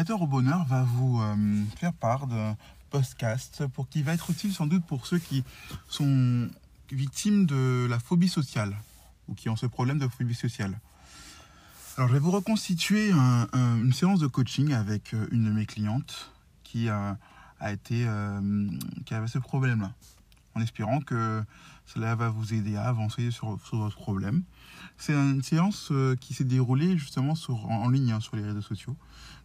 Accompagnateur 0.00 0.22
au 0.22 0.26
bonheur 0.26 0.64
va 0.64 0.82
vous 0.82 1.20
euh, 1.20 1.62
faire 1.76 1.92
part 1.92 2.26
d'un 2.26 2.56
podcast 2.88 3.66
pour 3.74 3.86
qui 3.86 4.02
va 4.02 4.14
être 4.14 4.30
utile 4.30 4.50
sans 4.54 4.66
doute 4.66 4.82
pour 4.86 5.06
ceux 5.06 5.18
qui 5.18 5.44
sont 5.90 6.48
victimes 6.90 7.44
de 7.44 7.86
la 7.90 7.98
phobie 7.98 8.30
sociale 8.30 8.74
ou 9.28 9.34
qui 9.34 9.50
ont 9.50 9.56
ce 9.56 9.66
problème 9.66 9.98
de 9.98 10.08
phobie 10.08 10.34
sociale. 10.34 10.80
Alors, 11.98 12.08
je 12.08 12.14
vais 12.14 12.18
vous 12.18 12.30
reconstituer 12.30 13.12
un- 13.12 13.46
un- 13.52 13.76
une 13.76 13.92
séance 13.92 14.20
de 14.20 14.26
coaching 14.26 14.72
avec 14.72 15.12
euh, 15.12 15.26
une 15.32 15.44
de 15.44 15.50
mes 15.50 15.66
clientes 15.66 16.30
qui 16.64 16.88
a 16.88 17.18
été, 17.70 18.06
euh, 18.06 18.70
qui 19.04 19.12
avait 19.12 19.28
ce 19.28 19.38
problème-là, 19.38 19.92
espérant 20.60 21.00
que 21.00 21.42
cela 21.86 22.14
va 22.14 22.28
vous 22.28 22.54
aider 22.54 22.76
à 22.76 22.84
avancer 22.84 23.30
sur, 23.30 23.58
votre 23.72 23.96
problème. 23.96 24.42
C'est 24.96 25.12
une 25.12 25.42
séance 25.42 25.88
euh, 25.90 26.14
qui 26.14 26.34
s'est 26.34 26.44
déroulée 26.44 26.96
justement 26.96 27.34
en, 27.48 27.88
ligne 27.88 28.12
hein, 28.12 28.20
sur 28.20 28.36
les 28.36 28.44
réseaux 28.44 28.62
sociaux. 28.62 28.96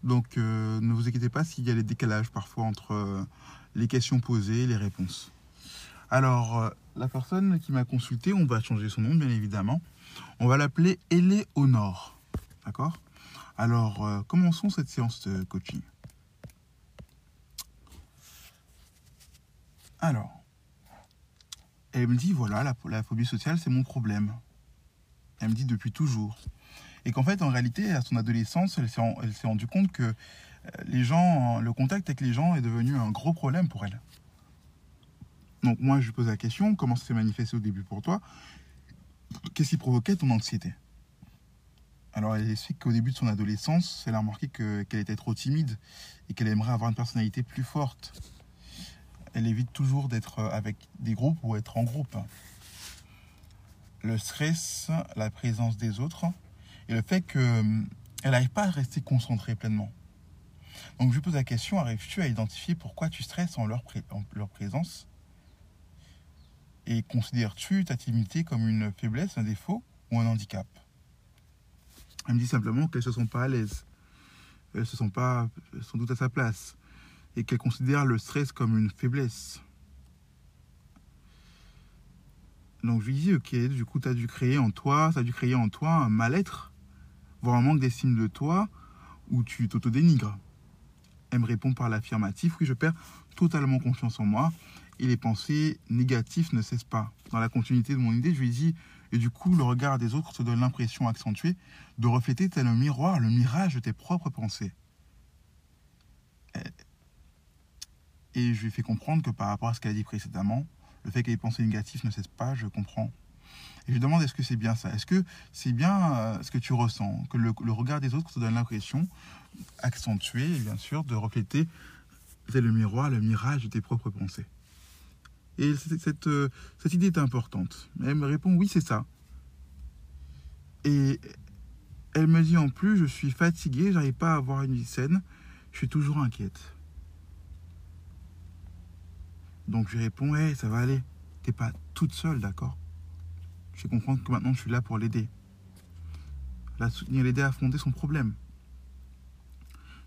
Donc 0.03 0.38
euh, 0.38 0.80
ne 0.80 0.93
vous 0.93 1.08
inquiétez 1.08 1.30
pas 1.30 1.43
s'il 1.43 1.66
y 1.66 1.71
a 1.71 1.73
des 1.73 1.83
décalages 1.83 2.30
parfois 2.30 2.66
entre 2.66 2.93
euh, 2.93 3.23
les 3.73 3.88
questions 3.88 4.19
posées 4.19 4.63
et 4.63 4.67
les 4.67 4.77
réponses. 4.77 5.31
Alors, 6.11 6.71
la 6.95 7.08
personne 7.08 7.59
qui 7.59 7.71
m'a 7.71 7.83
consulté, 7.83 8.31
on 8.31 8.45
va 8.45 8.61
changer 8.61 8.89
son 8.89 9.02
nom 9.02 9.16
bien 9.16 9.27
évidemment. 9.27 9.81
On 10.39 10.47
va 10.47 10.55
l'appeler 10.55 10.99
Éléonore. 11.09 12.19
D'accord? 12.63 12.99
Alors, 13.58 14.23
commençons 14.27 14.69
cette 14.69 14.88
séance 14.88 15.27
de 15.27 15.43
coaching. 15.45 15.81
Alors, 19.99 20.45
elle 21.95 22.08
me 22.08 22.16
dit 22.16 22.33
voilà, 22.33 22.64
la, 22.64 23.04
phobie 23.04 23.26
sociale, 23.26 23.58
c'est 23.58 23.70
mon 23.70 23.83
problème. 23.83 24.33
Elle 25.39 25.50
me 25.50 25.54
dit 25.54 25.66
depuis 25.66 25.92
toujours. 25.92 26.38
Et 27.06 27.11
qu'en 27.11 27.23
fait, 27.23 27.42
en 27.42 27.50
réalité, 27.50 27.92
à 27.92 28.02
son 28.02 28.16
adolescence, 28.16 28.78
elle 28.78 28.89
s'est 28.89 29.48
rendue 29.48 29.67
compte 29.67 29.92
que 29.92 30.04
euh, 30.04 30.14
les 30.86 31.04
gens, 31.04 31.60
le 31.60 31.73
contact 31.73 32.10
avec 32.10 32.22
les 32.22 32.34
gens 32.34 32.55
est 32.55 32.61
devenu 32.61 32.95
un 32.95 33.11
gros 33.11 33.34
problème 33.34 33.67
pour 33.67 33.86
elle. 33.86 34.00
Donc 35.64 35.80
moi, 35.80 36.00
je 36.00 36.08
lui 36.08 36.14
pose 36.14 36.28
la 36.28 36.38
question, 36.38 36.76
comment 36.76 36.95
ça 36.95 37.05
s'est 37.05 37.14
manifesté 37.14 37.55
au 37.55 37.60
début 37.60 37.84
pour 37.84 38.02
toi? 38.02 38.22
Qu'est-ce 39.54 39.70
qui 39.70 39.78
provoquait 39.78 40.16
ton 40.16 40.30
anxiété? 40.30 40.73
Alors 42.14 42.36
elle 42.36 42.50
explique 42.50 42.80
qu'au 42.80 42.94
début 42.94 43.11
de 43.11 43.17
son 43.17 43.28
adolescence, 43.28 44.04
elle 44.08 44.16
a 44.16 44.20
remarqué 44.20 44.48
que- 44.48 44.84
qu'elle 44.84 45.02
était 45.02 45.17
trop 45.17 45.34
timide 45.34 45.78
et 46.30 46.34
qu'elle 46.34 46.48
aimerait 46.48 46.72
avoir 46.72 46.89
une 46.89 46.95
personnalité 46.95 47.44
plus 47.44 47.64
forte. 47.64 48.14
Elle 49.36 49.48
évite 49.48 49.72
toujours 49.73 50.08
d'être 50.08 50.40
avec 50.40 50.78
des 51.00 51.14
groupes 51.14 51.38
ou 51.44 51.58
être 51.58 51.76
en 51.76 51.84
groupe. 51.84 52.18
Le 54.02 54.18
stress, 54.18 54.90
la 55.18 55.30
présence 55.30 55.76
des 55.76 56.00
autres 56.00 56.26
et 56.88 56.94
le 56.94 57.02
fait 57.02 57.22
qu'elle 57.22 57.86
n'arrive 58.23 58.50
pas 58.50 58.64
à 58.64 58.70
rester 58.70 59.02
concentrée 59.02 59.56
pleinement. 59.56 59.92
Donc 61.00 61.12
je 61.12 61.20
pose 61.20 61.34
la 61.34 61.44
question, 61.44 61.80
arrives-tu 61.80 62.22
à 62.22 62.28
identifier 62.28 62.76
pourquoi 62.76 63.10
tu 63.10 63.23
stresses 63.23 63.58
en 63.58 63.66
leur, 63.66 63.84
pré- 63.84 64.04
en 64.10 64.23
leur 64.34 64.48
présence? 64.48 65.06
Et 66.86 67.04
considères-tu 67.04 67.84
ta 67.84 67.98
timidité 67.98 68.46
comme 68.46 68.70
une 68.70 68.94
faiblesse, 68.94 69.38
un 69.38 69.44
défaut 69.44 69.84
ou 70.12 70.20
un 70.20 70.28
handicap? 70.28 70.67
Elle 72.28 72.36
me 72.36 72.40
dit 72.40 72.48
simplement 72.48 72.88
qu'elle 72.88 73.00
ne 73.00 73.04
se 73.04 73.12
sent 73.12 73.26
pas 73.26 73.44
à 73.44 73.48
l'aise. 73.50 73.86
Elle 74.73 74.82
ne 74.82 74.86
se 74.86 74.96
sent 74.96 75.10
pas 75.10 75.50
euh, 75.73 75.82
sans 75.82 75.98
doute 75.98 76.12
à 76.12 76.16
sa 76.16 76.30
place. 76.30 76.78
Et 77.36 77.44
qu'elle 77.44 77.58
considère 77.58 78.06
le 78.06 78.18
stress 78.18 78.52
comme 78.52 78.78
une 78.78 78.90
faiblesse. 78.90 79.62
Donc 82.84 83.02
je 83.02 83.08
lui 83.08 83.14
dis, 83.16 83.34
ok, 83.34 83.56
du 83.70 83.84
coup, 83.84 84.00
tu 84.00 84.08
as 84.08 84.14
dû 84.14 84.28
créer 84.28 84.58
en 84.58 84.70
toi, 84.70 85.12
dû 85.23 85.34
créer 85.34 85.56
en 85.56 85.70
toi 85.70 85.92
un 85.92 86.10
mal-être, 86.10 86.72
voire 87.42 87.58
un 87.58 87.62
manque 87.62 87.80
d'estime 87.80 88.16
de 88.16 88.28
toi, 88.28 88.70
où 89.32 89.44
tu 89.44 89.68
t'autodénigres. 89.68 90.38
Elle 91.32 91.40
me 91.40 91.46
répond 91.46 91.73
par 91.73 91.90
l'affirmatif, 91.90 92.56
oui, 92.60 92.66
je 92.68 92.73
perds 92.73 92.94
totalement 93.36 93.80
confiance 93.80 94.20
en 94.20 94.26
moi, 94.26 94.54
et 95.00 95.08
les 95.08 95.17
pensées 95.17 95.80
négatives 95.90 96.54
ne 96.54 96.62
cessent 96.62 96.84
pas. 96.84 97.12
Dans 97.32 97.40
la 97.40 97.50
continuité 97.50 97.94
de 97.94 97.98
mon 97.98 98.14
idée, 98.14 98.34
je 98.34 98.40
lui 98.40 98.52
dis, 98.52 98.76
et 99.12 99.17
du 99.17 99.30
coup, 99.30 99.56
le 99.56 99.64
regard 99.64 99.98
des 99.98 100.14
autres 100.14 100.34
te 100.34 100.44
donne 100.44 100.60
l'impression 100.60 101.08
accentuée 101.08 101.56
de 101.98 102.08
refléter 102.08 102.50
tel 102.50 102.67
un 102.67 102.76
miroir 102.76 103.20
le 103.20 103.30
mirage 103.30 103.76
de 103.76 103.80
tes 103.80 103.94
propres 103.94 104.30
pensées. 104.30 104.73
Et 108.36 108.54
je 108.54 108.64
lui 108.64 108.72
fais 108.72 108.82
comprendre 108.82 109.23
que 109.23 109.32
par 109.32 109.48
rapport 109.48 109.70
à 109.70 109.73
ce 109.73 109.80
qu'elle 109.80 109.92
a 109.92 109.96
dit 109.96 110.04
précédemment, 110.04 110.66
le 111.06 111.12
fait 111.12 111.23
que 111.23 111.32
les 111.32 111.38
pensées 111.38 111.64
négatives 111.64 112.04
ne 112.06 112.12
cessent 112.12 112.28
pas, 112.28 112.54
je 112.56 112.68
comprends. 112.68 113.12
Et 113.88 113.90
je 113.90 113.94
lui 113.94 114.00
demande 114.00 114.22
est-ce 114.23 114.34
que 114.34 114.44
c'est 114.44 114.56
bien 114.56 114.76
ça? 114.76 114.94
Est-ce 114.94 115.06
que 115.06 115.23
c'est 115.54 115.72
bien 115.72 116.16
euh, 116.16 116.44
ce 116.44 116.52
que 116.52 116.58
tu 116.58 116.73
ressens? 116.73 117.23
Que 117.30 117.38
le, 117.38 117.72
regard 117.72 118.02
des 118.02 118.14
autres 118.14 118.34
te 118.34 118.40
donne 118.40 118.56
l'impression, 118.56 119.08
accentuée 119.80 120.48
bien 120.60 120.76
sûr, 120.78 121.04
de 121.04 121.16
refléter 121.16 121.68
le 122.54 122.72
miroir, 122.72 123.10
le 123.10 123.22
mirage 123.22 123.64
de 123.64 123.70
tes 123.70 123.82
propres 123.82 124.10
pensées. 124.10 124.46
Et 125.58 125.73
cette, 125.76 126.02
cette, 126.02 126.28
euh, 126.28 126.50
cette 126.80 126.94
idée 126.94 127.08
est 127.08 127.17
importante. 127.17 127.90
Elle 128.04 128.16
me 128.16 128.28
répond 128.28 128.54
oui, 128.56 128.68
c'est 128.68 128.86
ça. 128.86 129.06
Et 130.84 131.19
elle 132.13 132.28
me 132.28 132.42
dit 132.42 132.57
en 132.57 132.69
plus, 132.69 132.98
je 132.98 133.06
suis 133.06 133.31
fatiguée, 133.31 133.92
j'arrive 133.92 134.13
pas 134.13 134.34
à 134.34 134.36
avoir 134.38 134.63
une 134.63 134.74
vie 134.74 134.86
saine, 134.86 135.22
je 135.72 135.78
suis 135.78 135.90
toujours 135.90 136.18
inquiète. 136.18 136.75
Donc 139.68 139.89
je 139.89 139.98
lui 139.98 140.03
réponds, 140.03 140.36
hey, 140.36 140.56
ça 140.56 140.69
va 140.69 140.80
aller, 140.80 141.01
t'es 141.44 141.51
pas 141.51 141.71
toute 141.94 142.13
seule, 142.13 142.39
d'accord? 142.39 142.77
Je 143.74 143.84
vais 143.84 143.90
comprendre 143.90 144.24
que 144.24 144.31
maintenant 144.31 144.54
je 144.54 144.60
suis 144.62 144.72
là 144.72 144.81
pour 144.81 144.98
l'aider. 144.98 145.28
La 146.80 146.90
soutenir, 146.90 147.24
l'aider 147.24 147.42
à 147.42 147.48
affronter 147.48 147.78
son 147.78 147.92
problème. 147.92 148.36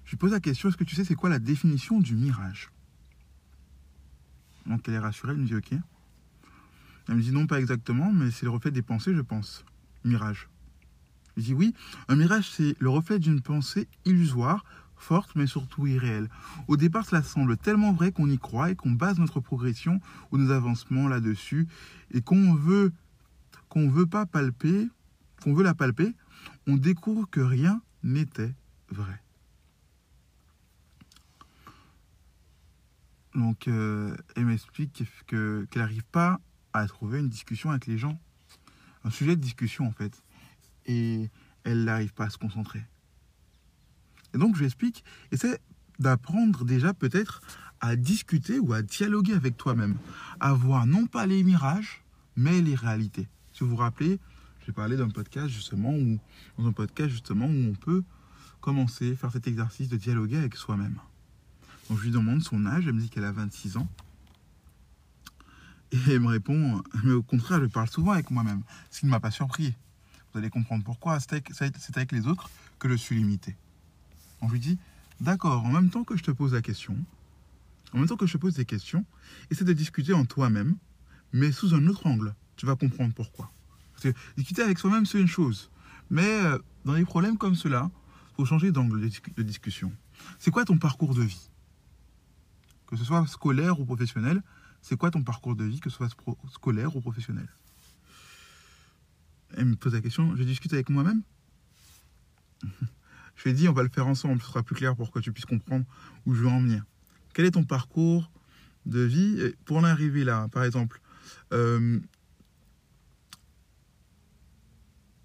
Je 0.04 0.10
lui 0.10 0.16
pose 0.16 0.32
la 0.32 0.40
question, 0.40 0.68
est-ce 0.68 0.76
que 0.76 0.84
tu 0.84 0.94
sais 0.94 1.04
c'est 1.04 1.14
quoi 1.14 1.28
la 1.28 1.38
définition 1.38 2.00
du 2.00 2.14
mirage? 2.14 2.70
Donc 4.66 4.86
elle 4.88 4.94
est 4.94 4.98
rassurée, 4.98 5.32
elle 5.32 5.38
me 5.38 5.46
dit 5.46 5.54
ok. 5.54 5.72
Elle 7.08 7.14
me 7.14 7.22
dit 7.22 7.32
non, 7.32 7.46
pas 7.46 7.58
exactement, 7.58 8.12
mais 8.12 8.30
c'est 8.30 8.44
le 8.44 8.50
reflet 8.50 8.70
des 8.70 8.82
pensées, 8.82 9.14
je 9.14 9.20
pense. 9.20 9.64
Mirage. 10.04 10.48
Je 11.36 11.42
dis 11.42 11.54
oui, 11.54 11.74
un 12.08 12.16
mirage 12.16 12.50
c'est 12.50 12.76
le 12.80 12.90
reflet 12.90 13.18
d'une 13.18 13.40
pensée 13.40 13.88
illusoire, 14.04 14.64
forte 15.02 15.34
mais 15.36 15.46
surtout 15.46 15.86
irréelle. 15.86 16.28
Au 16.66 16.76
départ, 16.76 17.04
cela 17.06 17.22
semble 17.22 17.56
tellement 17.56 17.92
vrai 17.92 18.12
qu'on 18.12 18.28
y 18.28 18.38
croit 18.38 18.70
et 18.70 18.76
qu'on 18.76 18.90
base 18.92 19.18
notre 19.18 19.40
progression 19.40 20.00
ou 20.30 20.38
nos 20.38 20.50
avancements 20.50 21.08
là-dessus 21.08 21.66
et 22.12 22.20
qu'on 22.22 22.54
veut 22.54 22.92
qu'on 23.68 23.90
veut 23.90 24.06
pas 24.06 24.24
palper, 24.24 24.88
qu'on 25.42 25.52
veut 25.52 25.62
la 25.62 25.74
palper, 25.74 26.14
on 26.66 26.76
découvre 26.76 27.28
que 27.28 27.40
rien 27.40 27.82
n'était 28.02 28.54
vrai. 28.88 29.20
Donc, 33.34 33.68
euh, 33.68 34.16
elle 34.36 34.46
m'explique 34.46 35.04
que- 35.26 35.66
qu'elle 35.70 35.82
n'arrive 35.82 36.04
pas 36.04 36.40
à 36.72 36.86
trouver 36.86 37.20
une 37.20 37.28
discussion 37.28 37.70
avec 37.70 37.86
les 37.86 37.98
gens, 37.98 38.18
un 39.04 39.10
sujet 39.10 39.36
de 39.36 39.40
discussion 39.40 39.86
en 39.86 39.92
fait. 39.92 40.22
Et 40.86 41.28
elle 41.64 41.84
n'arrive 41.84 42.14
pas 42.14 42.24
à 42.24 42.30
se 42.30 42.38
concentrer. 42.38 42.82
Donc 44.38 44.56
je 44.56 44.64
explique, 44.64 45.04
essaie 45.32 45.60
d'apprendre 45.98 46.64
déjà 46.64 46.94
peut-être 46.94 47.42
à 47.80 47.96
discuter 47.96 48.58
ou 48.58 48.72
à 48.72 48.82
dialoguer 48.82 49.34
avec 49.34 49.56
toi-même, 49.56 49.96
à 50.40 50.52
voir 50.52 50.86
non 50.86 51.06
pas 51.06 51.26
les 51.26 51.42
mirages, 51.42 52.02
mais 52.36 52.60
les 52.60 52.74
réalités. 52.74 53.28
Si 53.52 53.64
vous 53.64 53.70
vous 53.70 53.76
rappelez, 53.76 54.18
j'ai 54.64 54.72
parlé 54.72 54.96
d'un 54.96 55.08
podcast 55.08 55.48
justement 55.48 55.92
où, 55.92 56.18
dans 56.58 56.66
un 56.66 56.72
podcast 56.72 57.10
justement 57.10 57.46
où 57.46 57.70
on 57.70 57.74
peut 57.74 58.04
commencer, 58.60 59.14
faire 59.16 59.32
cet 59.32 59.46
exercice 59.46 59.88
de 59.88 59.96
dialoguer 59.96 60.36
avec 60.36 60.56
soi-même. 60.56 60.98
Donc 61.88 61.98
je 61.98 62.04
lui 62.04 62.10
demande 62.10 62.42
son 62.42 62.66
âge, 62.66 62.86
elle 62.86 62.92
me 62.92 63.00
dit 63.00 63.08
qu'elle 63.08 63.24
a 63.24 63.32
26 63.32 63.76
ans. 63.76 63.88
Et 65.90 65.98
elle 66.08 66.20
me 66.20 66.28
répond, 66.28 66.82
mais 67.02 67.12
au 67.12 67.22
contraire, 67.22 67.60
je 67.60 67.66
parle 67.66 67.88
souvent 67.88 68.12
avec 68.12 68.30
moi-même, 68.30 68.62
ce 68.90 69.00
qui 69.00 69.06
ne 69.06 69.10
m'a 69.10 69.20
pas 69.20 69.30
surpris. 69.30 69.74
Vous 70.32 70.38
allez 70.38 70.50
comprendre 70.50 70.84
pourquoi, 70.84 71.18
c'est 71.18 71.32
avec, 71.32 71.50
avec 71.96 72.12
les 72.12 72.26
autres 72.26 72.50
que 72.78 72.88
je 72.88 72.94
suis 72.94 73.16
limité. 73.16 73.56
On 74.40 74.48
lui 74.48 74.60
dit, 74.60 74.78
d'accord, 75.20 75.64
en 75.64 75.70
même 75.70 75.90
temps 75.90 76.04
que 76.04 76.16
je 76.16 76.22
te 76.22 76.30
pose 76.30 76.54
la 76.54 76.62
question, 76.62 76.96
en 77.92 77.98
même 77.98 78.08
temps 78.08 78.16
que 78.16 78.26
je 78.26 78.32
te 78.32 78.38
pose 78.38 78.54
des 78.54 78.64
questions, 78.64 79.04
essaie 79.50 79.64
de 79.64 79.72
discuter 79.72 80.12
en 80.12 80.24
toi-même, 80.24 80.76
mais 81.32 81.52
sous 81.52 81.74
un 81.74 81.86
autre 81.86 82.06
angle. 82.06 82.34
Tu 82.56 82.66
vas 82.66 82.76
comprendre 82.76 83.14
pourquoi. 83.14 83.52
Parce 83.92 84.04
que 84.04 84.20
discuter 84.36 84.62
avec 84.62 84.78
soi-même, 84.78 85.06
c'est 85.06 85.20
une 85.20 85.28
chose. 85.28 85.70
Mais 86.10 86.28
euh, 86.44 86.58
dans 86.84 86.94
des 86.94 87.04
problèmes 87.04 87.38
comme 87.38 87.54
cela, 87.54 87.90
il 88.30 88.36
faut 88.36 88.44
changer 88.44 88.72
d'angle 88.72 89.00
de 89.00 89.42
discussion. 89.42 89.92
C'est 90.38 90.50
quoi 90.50 90.64
ton 90.64 90.78
parcours 90.78 91.14
de 91.14 91.22
vie? 91.22 91.50
Que 92.86 92.96
ce 92.96 93.04
soit 93.04 93.26
scolaire 93.26 93.80
ou 93.80 93.84
professionnel, 93.84 94.42
c'est 94.82 94.96
quoi 94.96 95.10
ton 95.10 95.22
parcours 95.22 95.56
de 95.56 95.64
vie, 95.64 95.80
que 95.80 95.90
ce 95.90 95.96
soit 95.96 96.08
scolaire 96.50 96.96
ou 96.96 97.00
professionnel? 97.00 97.48
Elle 99.56 99.66
me 99.66 99.76
pose 99.76 99.94
la 99.94 100.00
question, 100.00 100.36
je 100.36 100.42
discute 100.42 100.72
avec 100.72 100.90
moi-même? 100.90 101.22
Dit, 103.52 103.68
on 103.68 103.72
va 103.72 103.82
le 103.82 103.88
faire 103.88 104.06
ensemble, 104.06 104.40
ce 104.40 104.48
sera 104.48 104.62
plus 104.62 104.74
clair 104.74 104.96
pour 104.96 105.10
que 105.10 105.18
tu 105.18 105.32
puisses 105.32 105.46
comprendre 105.46 105.84
où 106.26 106.34
je 106.34 106.42
veux 106.42 106.48
en 106.48 106.60
venir. 106.60 106.84
Quel 107.34 107.46
est 107.46 107.52
ton 107.52 107.64
parcours 107.64 108.30
de 108.86 109.00
vie? 109.00 109.54
Pour 109.64 109.76
en 109.76 109.84
arriver 109.84 110.24
là 110.24 110.48
Par 110.48 110.64
exemple, 110.64 111.00
euh, 111.52 112.00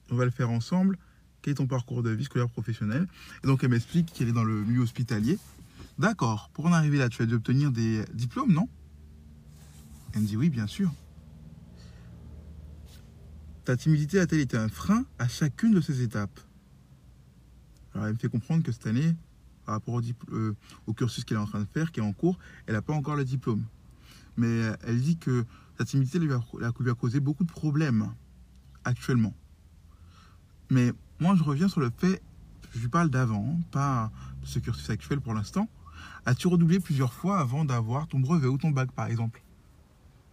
on 0.09 0.15
va 0.15 0.25
le 0.25 0.31
faire 0.31 0.49
ensemble. 0.49 0.97
Quel 1.41 1.51
est 1.51 1.55
ton 1.55 1.67
parcours 1.67 2.03
de 2.03 2.11
vie 2.11 2.23
scolaire 2.23 2.49
professionnel? 2.49 3.07
Et 3.43 3.47
donc 3.47 3.63
elle 3.63 3.71
m'explique 3.71 4.13
qu'elle 4.13 4.29
est 4.29 4.33
dans 4.33 4.43
le 4.43 4.63
milieu 4.63 4.81
hospitalier. 4.81 5.39
D'accord, 5.97 6.49
pour 6.53 6.65
en 6.65 6.73
arriver 6.73 6.97
là, 6.97 7.09
tu 7.09 7.21
as 7.21 7.25
dû 7.25 7.35
obtenir 7.35 7.71
des 7.71 8.03
diplômes, 8.13 8.53
non? 8.53 8.67
Elle 10.13 10.21
me 10.21 10.27
dit 10.27 10.37
oui, 10.37 10.49
bien 10.49 10.67
sûr. 10.67 10.91
Ta 13.65 13.77
timidité 13.77 14.19
a-t-elle 14.19 14.41
été 14.41 14.57
un 14.57 14.69
frein 14.69 15.05
à 15.19 15.27
chacune 15.27 15.73
de 15.73 15.81
ces 15.81 16.01
étapes 16.01 16.39
Elle 17.95 18.13
me 18.13 18.17
fait 18.17 18.29
comprendre 18.29 18.63
que 18.63 18.71
cette 18.71 18.87
année, 18.87 19.15
par 19.65 19.75
rapport 19.75 19.95
au, 19.95 20.01
euh, 20.31 20.55
au 20.87 20.93
cursus 20.93 21.23
qu'elle 21.23 21.37
est 21.37 21.41
en 21.41 21.45
train 21.45 21.59
de 21.61 21.67
faire, 21.73 21.91
qui 21.91 21.99
est 21.99 22.03
en 22.03 22.13
cours, 22.13 22.37
elle 22.67 22.73
n'a 22.73 22.81
pas 22.81 22.93
encore 22.93 23.15
le 23.15 23.25
diplôme. 23.25 23.63
Mais 24.37 24.47
euh, 24.47 24.75
elle 24.83 25.01
dit 25.01 25.17
que 25.17 25.45
sa 25.77 25.85
timidité 25.85 26.19
lui 26.19 26.33
a, 26.33 26.41
lui 26.79 26.89
a 26.89 26.95
causé 26.95 27.19
beaucoup 27.19 27.43
de 27.43 27.51
problèmes 27.51 28.11
actuellement. 28.83 29.33
Mais 30.69 30.91
moi, 31.19 31.35
je 31.35 31.43
reviens 31.43 31.67
sur 31.67 31.81
le 31.81 31.91
fait, 31.95 32.21
je 32.73 32.79
lui 32.79 32.87
parle 32.87 33.09
d'avant, 33.09 33.59
pas 33.71 34.11
de 34.41 34.47
ce 34.47 34.59
cursus 34.59 34.89
actuel 34.89 35.21
pour 35.21 35.33
l'instant. 35.33 35.69
As-tu 36.25 36.47
redoublé 36.47 36.79
plusieurs 36.79 37.13
fois 37.13 37.39
avant 37.39 37.65
d'avoir 37.65 38.07
ton 38.07 38.19
brevet 38.19 38.47
ou 38.47 38.57
ton 38.57 38.71
bac, 38.71 38.91
par 38.91 39.07
exemple? 39.07 39.43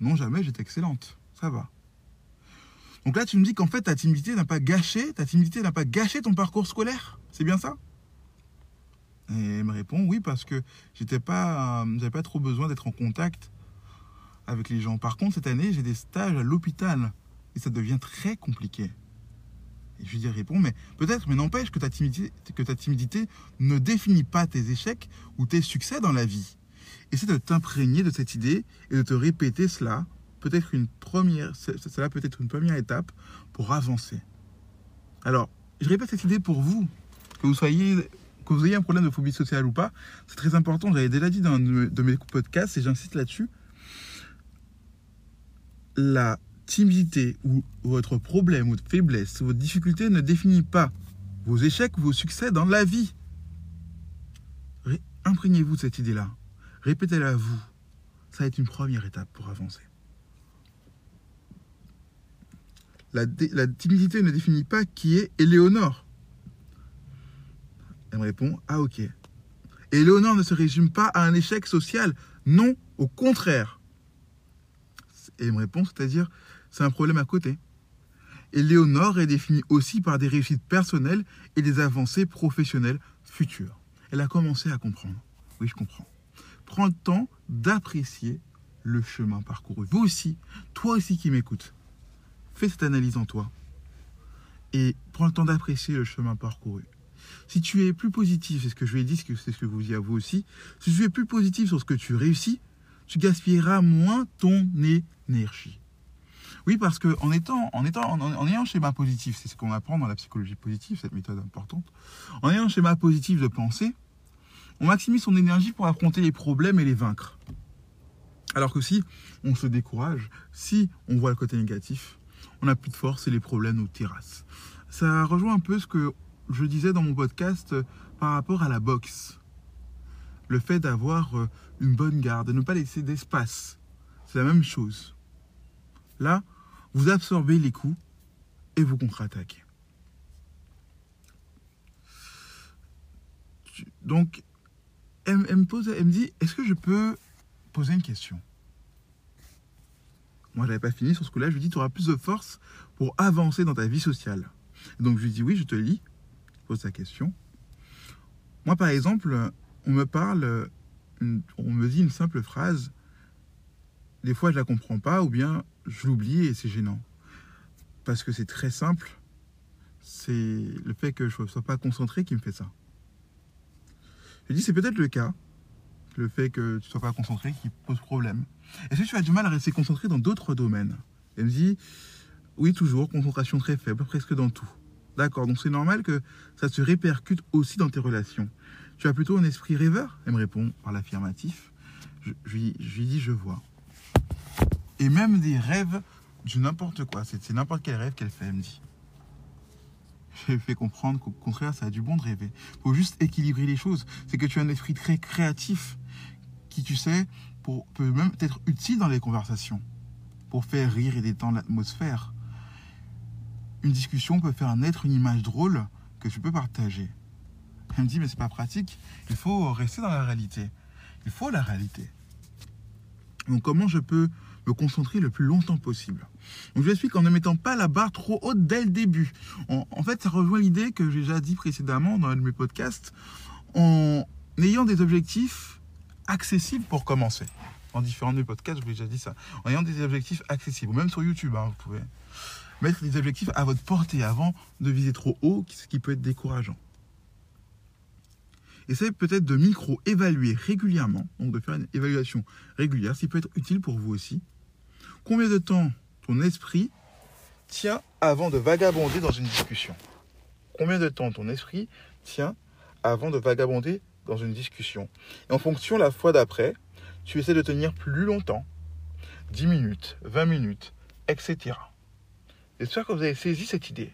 Non, 0.00 0.16
jamais, 0.16 0.42
j'étais 0.42 0.62
excellente. 0.62 1.18
Ça 1.34 1.50
va. 1.50 1.68
Donc 3.06 3.16
là, 3.16 3.24
tu 3.24 3.38
me 3.38 3.44
dis 3.44 3.54
qu'en 3.54 3.66
fait, 3.66 3.82
ta 3.82 3.94
timidité 3.94 4.34
n'a 4.34 4.44
pas 4.44 4.60
gâché, 4.60 5.12
ta 5.12 5.24
timidité 5.24 5.62
n'a 5.62 5.72
pas 5.72 5.84
gâché 5.84 6.20
ton 6.20 6.34
parcours 6.34 6.66
scolaire. 6.66 7.18
C'est 7.32 7.44
bien 7.44 7.58
ça? 7.58 7.76
Et 9.30 9.58
elle 9.58 9.64
me 9.64 9.72
répond 9.72 10.04
oui, 10.06 10.20
parce 10.20 10.44
que 10.44 10.62
j'étais 10.94 11.20
pas, 11.20 11.86
j'avais 11.96 12.10
pas 12.10 12.22
trop 12.22 12.40
besoin 12.40 12.68
d'être 12.68 12.86
en 12.86 12.92
contact 12.92 13.50
avec 14.46 14.68
les 14.68 14.80
gens. 14.80 14.98
Par 14.98 15.16
contre, 15.16 15.34
cette 15.34 15.46
année, 15.46 15.72
j'ai 15.72 15.82
des 15.82 15.94
stages 15.94 16.36
à 16.36 16.42
l'hôpital 16.42 17.12
et 17.54 17.60
ça 17.60 17.70
devient 17.70 17.98
très 18.00 18.36
compliqué. 18.36 18.90
Et 20.00 20.04
je 20.04 20.10
lui 20.10 20.18
dis, 20.18 20.28
réponds, 20.28 20.58
mais 20.58 20.74
peut-être, 20.98 21.28
mais 21.28 21.36
n'empêche 21.36 21.70
que 21.70 21.78
ta, 21.78 21.90
timidité, 21.90 22.32
que 22.54 22.62
ta 22.62 22.74
timidité 22.74 23.26
ne 23.60 23.78
définit 23.78 24.24
pas 24.24 24.46
tes 24.46 24.70
échecs 24.70 25.08
ou 25.38 25.46
tes 25.46 25.62
succès 25.62 26.00
dans 26.00 26.12
la 26.12 26.24
vie. 26.24 26.56
Essaie 27.12 27.26
de 27.26 27.36
t'imprégner 27.36 28.02
de 28.02 28.10
cette 28.10 28.34
idée 28.34 28.64
et 28.90 28.96
de 28.96 29.02
te 29.02 29.14
répéter 29.14 29.68
cela. 29.68 30.06
Peut-être 30.40 30.74
une 30.74 30.86
première, 30.86 31.54
cela 31.54 32.08
peut 32.08 32.20
être 32.22 32.40
une 32.40 32.48
première 32.48 32.76
étape 32.76 33.12
pour 33.52 33.72
avancer. 33.72 34.20
Alors, 35.22 35.48
je 35.80 35.88
répète 35.88 36.10
cette 36.10 36.24
idée 36.24 36.40
pour 36.40 36.60
vous, 36.62 36.88
que 37.40 37.46
vous 37.46 37.54
soyez, 37.54 37.96
que 38.46 38.54
vous 38.54 38.66
ayez 38.66 38.74
un 38.74 38.82
problème 38.82 39.04
de 39.04 39.10
phobie 39.10 39.32
sociale 39.32 39.66
ou 39.66 39.72
pas. 39.72 39.92
C'est 40.26 40.36
très 40.36 40.54
important. 40.54 40.92
J'avais 40.92 41.08
déjà 41.08 41.28
dit 41.30 41.40
dans 41.40 41.58
de 41.58 42.02
mes 42.02 42.16
podcasts 42.16 42.76
et 42.78 42.82
j'insiste 42.82 43.14
là-dessus. 43.14 43.48
La 45.96 46.38
timidité 46.66 47.36
ou 47.44 47.62
votre 47.82 48.16
problème 48.16 48.70
ou 48.70 48.76
faiblesse, 48.88 49.42
votre 49.42 49.58
difficulté 49.58 50.08
ne 50.08 50.20
définit 50.20 50.62
pas 50.62 50.90
vos 51.44 51.56
échecs 51.56 51.98
ou 51.98 52.02
vos 52.02 52.12
succès 52.12 52.50
dans 52.50 52.64
la 52.64 52.84
vie. 52.84 53.12
Imprégnez-vous 55.24 55.76
de 55.76 55.80
cette 55.80 55.98
idée-là. 55.98 56.30
Répétez-la 56.82 57.30
à 57.30 57.34
vous. 57.34 57.60
Ça 58.30 58.44
va 58.44 58.46
être 58.46 58.58
une 58.58 58.66
première 58.66 59.04
étape 59.04 59.28
pour 59.32 59.48
avancer. 59.50 59.80
La, 63.12 63.26
timidité 63.66 64.22
ne 64.22 64.30
définit 64.30 64.64
pas 64.64 64.84
qui 64.84 65.18
est 65.18 65.32
Éléonore. 65.38 66.06
Elle 68.12 68.18
me 68.18 68.24
répond 68.24 68.58
Ah, 68.68 68.80
ok. 68.80 69.00
Éléonore 69.92 70.36
ne 70.36 70.42
se 70.42 70.54
résume 70.54 70.90
pas 70.90 71.06
à 71.06 71.24
un 71.24 71.34
échec 71.34 71.66
social. 71.66 72.14
Non, 72.46 72.74
au 72.98 73.08
contraire. 73.08 73.80
Elle 75.38 75.52
me 75.52 75.58
répond 75.58 75.84
C'est-à-dire, 75.84 76.30
c'est 76.70 76.84
un 76.84 76.90
problème 76.90 77.16
à 77.16 77.24
côté. 77.24 77.58
Et 78.52 78.62
Léonore 78.62 79.20
est 79.20 79.26
définie 79.26 79.62
aussi 79.68 80.00
par 80.00 80.18
des 80.18 80.28
réussites 80.28 80.62
personnelles 80.62 81.24
et 81.56 81.62
des 81.62 81.80
avancées 81.80 82.26
professionnelles 82.26 82.98
futures. 83.22 83.78
Elle 84.10 84.20
a 84.20 84.26
commencé 84.26 84.70
à 84.70 84.78
comprendre. 84.78 85.20
Oui, 85.60 85.68
je 85.68 85.74
comprends. 85.74 86.08
Prends 86.66 86.86
le 86.86 86.92
temps 86.92 87.28
d'apprécier 87.48 88.40
le 88.82 89.02
chemin 89.02 89.42
parcouru. 89.42 89.86
Vous 89.90 90.00
aussi, 90.00 90.36
toi 90.74 90.96
aussi 90.96 91.16
qui 91.16 91.30
m'écoutes, 91.30 91.74
fais 92.60 92.68
cette 92.68 92.82
analyse 92.82 93.16
en 93.16 93.24
toi. 93.24 93.50
Et 94.72 94.94
prends 95.12 95.26
le 95.26 95.32
temps 95.32 95.46
d'apprécier 95.46 95.94
le 95.94 96.04
chemin 96.04 96.36
parcouru. 96.36 96.84
Si 97.48 97.60
tu 97.60 97.86
es 97.86 97.92
plus 97.92 98.10
positif, 98.10 98.62
c'est 98.62 98.68
ce 98.68 98.74
que 98.74 98.86
je 98.86 98.92
lui 98.92 99.00
ai 99.00 99.04
dit, 99.04 99.16
c'est 99.16 99.52
ce 99.52 99.56
que 99.58 99.66
vous 99.66 99.92
à 99.92 99.98
vous 99.98 100.14
aussi, 100.14 100.44
si 100.78 100.94
tu 100.94 101.02
es 101.02 101.08
plus 101.08 101.26
positif 101.26 101.68
sur 101.68 101.80
ce 101.80 101.84
que 101.84 101.94
tu 101.94 102.14
réussis, 102.14 102.60
tu 103.06 103.18
gaspilleras 103.18 103.80
moins 103.80 104.26
ton 104.38 104.68
énergie. 105.28 105.80
Oui, 106.66 106.76
parce 106.76 106.98
qu'en 106.98 107.32
étant, 107.32 107.70
en 107.72 107.84
étant, 107.86 108.02
en, 108.02 108.46
ayant 108.46 108.62
un 108.62 108.64
schéma 108.66 108.92
positif, 108.92 109.38
c'est 109.40 109.48
ce 109.48 109.56
qu'on 109.56 109.72
apprend 109.72 109.98
dans 109.98 110.06
la 110.06 110.14
psychologie 110.14 110.54
positive, 110.54 110.98
cette 111.00 111.12
méthode 111.12 111.38
importante. 111.38 111.86
En 112.42 112.50
ayant 112.50 112.64
un 112.64 112.68
schéma 112.68 112.94
positif 112.94 113.40
de 113.40 113.48
pensée, 113.48 113.94
on 114.80 114.86
maximise 114.86 115.22
son 115.22 115.36
énergie 115.36 115.72
pour 115.72 115.86
affronter 115.86 116.20
les 116.20 116.32
problèmes 116.32 116.78
et 116.78 116.84
les 116.84 116.94
vaincre. 116.94 117.38
Alors 118.54 118.72
que 118.72 118.80
si 118.80 119.02
on 119.44 119.54
se 119.54 119.66
décourage, 119.66 120.28
si 120.52 120.90
on 121.08 121.16
voit 121.16 121.30
le 121.30 121.36
côté 121.36 121.56
négatif, 121.56 122.19
on 122.62 122.66
n'a 122.66 122.76
plus 122.76 122.90
de 122.90 122.96
force 122.96 123.26
et 123.28 123.30
les 123.30 123.40
problèmes 123.40 123.76
nous 123.76 123.88
terrassent. 123.88 124.44
Ça 124.88 125.24
rejoint 125.24 125.54
un 125.54 125.60
peu 125.60 125.78
ce 125.78 125.86
que 125.86 126.12
je 126.50 126.64
disais 126.64 126.92
dans 126.92 127.02
mon 127.02 127.14
podcast 127.14 127.72
euh, 127.72 127.82
par 128.18 128.32
rapport 128.32 128.62
à 128.62 128.68
la 128.68 128.80
boxe. 128.80 129.38
Le 130.48 130.58
fait 130.58 130.80
d'avoir 130.80 131.36
euh, 131.38 131.48
une 131.80 131.94
bonne 131.94 132.20
garde, 132.20 132.48
de 132.48 132.52
ne 132.52 132.60
pas 132.60 132.74
laisser 132.74 133.02
d'espace. 133.02 133.78
C'est 134.26 134.38
la 134.38 134.44
même 134.44 134.64
chose. 134.64 135.14
Là, 136.18 136.42
vous 136.92 137.08
absorbez 137.08 137.58
les 137.58 137.72
coups 137.72 137.96
et 138.76 138.82
vous 138.82 138.96
contre-attaquez. 138.96 139.64
Donc, 144.02 144.42
elle, 145.24 145.38
me 145.38 145.46
elle 145.46 145.56
me 145.56 146.10
dit, 146.10 146.32
est-ce 146.40 146.54
que 146.54 146.64
je 146.64 146.74
peux 146.74 147.16
poser 147.72 147.94
une 147.94 148.02
question? 148.02 148.40
Moi, 150.54 150.66
je 150.66 150.70
n'avais 150.70 150.80
pas 150.80 150.90
fini 150.90 151.14
sur 151.14 151.24
ce 151.24 151.30
coup-là. 151.30 151.48
Je 151.48 151.54
lui 151.54 151.60
dis, 151.60 151.70
tu 151.70 151.78
auras 151.78 151.88
plus 151.88 152.06
de 152.06 152.16
force 152.16 152.60
pour 152.96 153.14
avancer 153.18 153.64
dans 153.64 153.74
ta 153.74 153.86
vie 153.86 154.00
sociale. 154.00 154.50
donc, 154.98 155.18
je 155.18 155.24
lui 155.24 155.30
dis, 155.30 155.42
oui, 155.42 155.56
je 155.56 155.64
te 155.64 155.74
lis. 155.74 156.02
Je 156.52 156.66
pose 156.66 156.80
ta 156.80 156.90
question. 156.90 157.32
Moi, 158.66 158.76
par 158.76 158.88
exemple, 158.88 159.52
on 159.86 159.92
me 159.92 160.04
parle, 160.04 160.70
on 161.20 161.72
me 161.72 161.88
dit 161.88 162.02
une 162.02 162.10
simple 162.10 162.42
phrase. 162.42 162.92
Des 164.24 164.34
fois, 164.34 164.50
je 164.50 164.56
la 164.56 164.64
comprends 164.64 164.98
pas, 164.98 165.22
ou 165.22 165.30
bien 165.30 165.64
je 165.86 166.06
l'oublie 166.06 166.46
et 166.46 166.54
c'est 166.54 166.68
gênant. 166.68 167.00
Parce 168.04 168.22
que 168.22 168.32
c'est 168.32 168.46
très 168.46 168.70
simple. 168.70 169.10
C'est 170.00 170.64
le 170.84 170.94
fait 170.94 171.12
que 171.12 171.28
je 171.28 171.42
ne 171.42 171.46
sois 171.46 171.62
pas 171.62 171.76
concentré 171.76 172.24
qui 172.24 172.34
me 172.34 172.40
fait 172.40 172.52
ça. 172.52 172.70
Je 174.48 174.54
dis, 174.54 174.62
c'est 174.62 174.72
peut-être 174.72 174.98
le 174.98 175.08
cas. 175.08 175.32
Le 176.16 176.28
fait 176.28 176.50
que 176.50 176.78
tu 176.78 176.86
ne 176.86 176.90
sois 176.90 177.00
pas 177.00 177.12
concentré 177.12 177.52
qui 177.60 177.70
pose 177.86 177.98
problème. 177.98 178.44
Est-ce 178.90 179.02
que 179.02 179.06
tu 179.06 179.16
as 179.16 179.22
du 179.22 179.32
mal 179.32 179.46
à 179.46 179.48
rester 179.48 179.72
concentré 179.72 180.08
dans 180.08 180.18
d'autres 180.18 180.54
domaines? 180.54 180.96
Elle 181.36 181.44
me 181.44 181.50
dit, 181.50 181.78
oui, 182.56 182.72
toujours, 182.72 183.08
concentration 183.08 183.58
très 183.58 183.76
faible, 183.76 184.04
presque 184.04 184.34
dans 184.34 184.50
tout. 184.50 184.68
D'accord, 185.16 185.46
donc 185.46 185.58
c'est 185.58 185.70
normal 185.70 186.02
que 186.02 186.20
ça 186.56 186.68
se 186.68 186.82
répercute 186.82 187.40
aussi 187.52 187.78
dans 187.78 187.88
tes 187.88 188.00
relations. 188.00 188.48
Tu 188.98 189.08
as 189.08 189.14
plutôt 189.14 189.38
un 189.38 189.44
esprit 189.44 189.76
rêveur? 189.76 190.18
Elle 190.26 190.32
me 190.32 190.38
répond 190.38 190.72
par 190.82 190.92
l'affirmatif. 190.92 191.72
Je, 192.22 192.32
lui, 192.44 192.74
dis, 192.78 193.20
je 193.20 193.32
vois. 193.32 193.62
Et 194.98 195.08
même 195.08 195.40
des 195.40 195.58
rêves 195.58 196.02
du 196.44 196.58
n'importe 196.58 197.04
quoi. 197.04 197.24
C'est 197.24 197.50
n'importe 197.50 197.82
quel 197.82 197.96
rêve 197.96 198.12
qu'elle 198.14 198.30
fait, 198.30 198.46
elle 198.46 198.54
me 198.54 198.62
dit. 198.62 198.80
Je 200.48 200.56
fait 200.58 200.74
comprendre 200.74 201.18
qu'au 201.18 201.30
contraire, 201.30 201.74
ça 201.74 201.86
a 201.86 201.90
du 201.90 202.02
bon 202.02 202.16
de 202.16 202.22
rêver. 202.22 202.50
Il 202.76 202.82
faut 202.82 202.94
juste 202.94 203.20
équilibrer 203.22 203.66
les 203.66 203.76
choses. 203.76 204.06
C'est 204.26 204.36
que 204.36 204.46
tu 204.46 204.58
as 204.58 204.62
un 204.62 204.68
esprit 204.68 204.94
très 204.94 205.18
créatif 205.18 205.96
qui, 206.70 206.82
tu 206.82 206.96
sais, 206.96 207.26
peut 207.94 208.10
même 208.10 208.32
être 208.40 208.60
utile 208.66 208.98
dans 208.98 209.08
les 209.08 209.20
conversations 209.20 209.80
pour 210.48 210.64
faire 210.64 210.92
rire 210.92 211.16
et 211.16 211.20
détendre 211.20 211.56
l'atmosphère. 211.56 212.32
Une 213.82 213.92
discussion 213.92 214.40
peut 214.40 214.52
faire 214.52 214.76
naître 214.76 215.06
une 215.06 215.12
image 215.12 215.42
drôle 215.42 215.86
que 216.18 216.28
tu 216.28 216.40
peux 216.40 216.52
partager. 216.52 217.08
Elle 217.96 218.04
me 218.04 218.08
dit, 218.08 218.20
mais 218.20 218.28
c'est 218.28 218.38
pas 218.38 218.48
pratique, 218.48 218.98
il 219.30 219.36
faut 219.36 219.72
rester 219.72 220.02
dans 220.02 220.08
la 220.08 220.24
réalité. 220.24 220.70
Il 221.26 221.32
faut 221.32 221.50
la 221.50 221.62
réalité. 221.62 222.08
Donc 223.48 223.62
comment 223.62 223.88
je 223.88 223.98
peux 223.98 224.28
me 224.66 224.72
concentrer 224.72 225.20
le 225.20 225.30
plus 225.30 225.44
longtemps 225.44 225.76
possible? 225.76 226.26
Donc 226.74 226.84
je 226.84 226.90
explique 226.90 227.16
en 227.16 227.22
ne 227.22 227.30
mettant 227.30 227.56
pas 227.56 227.76
la 227.76 227.88
barre 227.88 228.12
trop 228.12 228.38
haute 228.42 228.66
dès 228.66 228.84
le 228.84 228.90
début. 228.90 229.32
En, 229.68 230.02
fait, 230.02 230.22
ça 230.22 230.28
rejoint 230.28 230.60
l'idée 230.60 230.92
que 230.92 231.10
j'ai 231.10 231.20
déjà 231.20 231.40
dit 231.40 231.54
précédemment 231.54 232.18
dans 232.18 232.28
un 232.28 232.36
de 232.36 232.42
mes 232.42 232.52
podcasts, 232.52 233.12
en 233.74 234.24
ayant 234.58 234.84
des 234.84 235.00
objectifs 235.00 235.79
accessibles 236.30 236.84
pour 236.84 237.04
commencer. 237.04 237.44
En 237.92 238.02
différents 238.02 238.32
de 238.32 238.38
mes 238.38 238.44
podcasts, 238.44 238.80
je 238.80 238.84
vous 238.84 238.90
ai 238.90 238.94
déjà 238.94 239.06
dit 239.06 239.18
ça. 239.18 239.34
En 239.64 239.70
ayant 239.70 239.82
des 239.82 240.00
objectifs 240.00 240.42
accessibles, 240.48 240.94
même 240.94 241.10
sur 241.10 241.22
YouTube, 241.22 241.54
hein, 241.56 241.66
vous 241.66 241.82
pouvez 241.82 242.00
mettre 242.80 243.02
des 243.02 243.16
objectifs 243.16 243.50
à 243.54 243.64
votre 243.64 243.82
portée 243.82 244.22
avant 244.22 244.54
de 244.80 244.90
viser 244.90 245.12
trop 245.12 245.36
haut, 245.42 245.64
ce 245.68 245.88
qui 245.88 245.98
peut 245.98 246.12
être 246.12 246.22
décourageant. 246.22 246.76
Essayez 248.88 249.12
peut-être 249.12 249.44
de 249.44 249.56
micro-évaluer 249.56 250.54
régulièrement, 250.54 251.26
donc 251.38 251.52
de 251.52 251.60
faire 251.60 251.74
une 251.74 251.88
évaluation 251.94 252.44
régulière, 252.76 253.14
ce 253.14 253.20
qui 253.20 253.28
peut 253.28 253.38
être 253.38 253.50
utile 253.56 253.80
pour 253.80 253.98
vous 253.98 254.14
aussi. 254.14 254.40
Combien 255.24 255.48
de 255.48 255.58
temps 255.58 255.90
ton 256.26 256.40
esprit 256.40 256.90
tient 257.68 258.00
avant 258.20 258.50
de 258.50 258.58
vagabonder 258.58 259.20
dans 259.20 259.30
une 259.30 259.44
discussion? 259.44 259.94
Combien 260.78 260.98
de 260.98 261.08
temps 261.08 261.30
ton 261.30 261.48
esprit 261.48 261.88
tient 262.24 262.54
avant 263.02 263.30
de 263.30 263.38
vagabonder 263.38 264.00
dans 264.26 264.36
une 264.36 264.52
discussion 264.52 265.08
Et 265.48 265.52
en 265.52 265.58
fonction, 265.58 265.96
la 265.98 266.10
fois 266.10 266.32
d'après, 266.32 266.74
tu 267.24 267.38
essaies 267.38 267.54
de 267.54 267.62
tenir 267.62 267.92
plus 267.92 268.24
longtemps, 268.24 268.64
10 269.52 269.66
minutes, 269.66 270.16
20 270.22 270.46
minutes, 270.46 270.92
etc. 271.28 271.76
J'espère 272.78 273.06
que 273.06 273.12
vous 273.12 273.22
avez 273.22 273.34
saisi 273.34 273.66
cette 273.66 273.90
idée. 273.90 274.12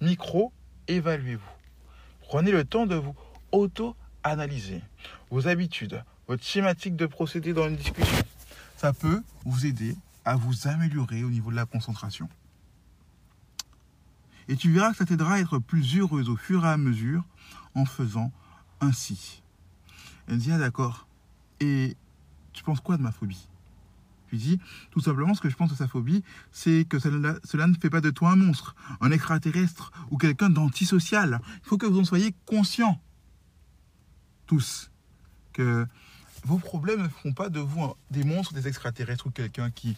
Micro, 0.00 0.52
évaluez-vous. 0.88 1.42
Prenez 2.20 2.50
le 2.50 2.64
temps 2.64 2.86
de 2.86 2.94
vous 2.94 3.14
auto-analyser 3.52 4.82
vos 5.30 5.46
habitudes, 5.48 6.02
votre 6.26 6.42
schématique 6.42 6.96
de 6.96 7.06
procédé 7.06 7.52
dans 7.52 7.68
une 7.68 7.76
discussion. 7.76 8.24
Ça 8.76 8.92
peut 8.92 9.22
vous 9.44 9.66
aider 9.66 9.96
à 10.24 10.36
vous 10.36 10.66
améliorer 10.66 11.22
au 11.24 11.30
niveau 11.30 11.50
de 11.50 11.56
la 11.56 11.66
concentration. 11.66 12.28
Et 14.48 14.56
tu 14.56 14.72
verras 14.72 14.90
que 14.90 14.96
ça 14.96 15.04
t'aidera 15.04 15.34
à 15.34 15.40
être 15.40 15.58
plus 15.58 15.98
heureuse 15.98 16.28
au 16.28 16.36
fur 16.36 16.64
et 16.64 16.68
à 16.68 16.76
mesure 16.76 17.24
en 17.74 17.84
faisant 17.84 18.30
ainsi. 18.80 19.42
Elle 20.28 20.38
dit, 20.38 20.52
ah 20.52 20.58
d'accord. 20.58 21.06
Et 21.60 21.96
tu 22.52 22.62
penses 22.62 22.80
quoi 22.80 22.96
de 22.96 23.02
ma 23.02 23.12
phobie? 23.12 23.48
Je 24.26 24.32
lui 24.32 24.38
dis, 24.38 24.60
tout 24.90 25.00
simplement, 25.00 25.34
ce 25.34 25.40
que 25.40 25.48
je 25.48 25.56
pense 25.56 25.70
de 25.70 25.76
sa 25.76 25.86
phobie, 25.86 26.24
c'est 26.50 26.86
que 26.88 26.98
cela, 26.98 27.36
cela, 27.44 27.66
ne 27.66 27.74
fait 27.74 27.90
pas 27.90 28.00
de 28.00 28.10
toi 28.10 28.30
un 28.30 28.36
monstre, 28.36 28.74
un 29.00 29.10
extraterrestre 29.10 29.92
ou 30.10 30.16
quelqu'un 30.16 30.50
d'antisocial. 30.50 31.40
Il 31.62 31.68
faut 31.68 31.78
que 31.78 31.86
vous 31.86 32.00
en 32.00 32.04
soyez 32.04 32.34
conscients 32.46 33.00
tous 34.46 34.90
que 35.52 35.86
vos 36.44 36.58
problèmes 36.58 37.02
ne 37.02 37.08
feront 37.08 37.32
pas 37.32 37.48
de 37.48 37.60
vous 37.60 37.94
des 38.10 38.24
monstres, 38.24 38.52
des 38.52 38.68
extraterrestres 38.68 39.26
ou 39.28 39.30
quelqu'un 39.30 39.70
qui 39.70 39.96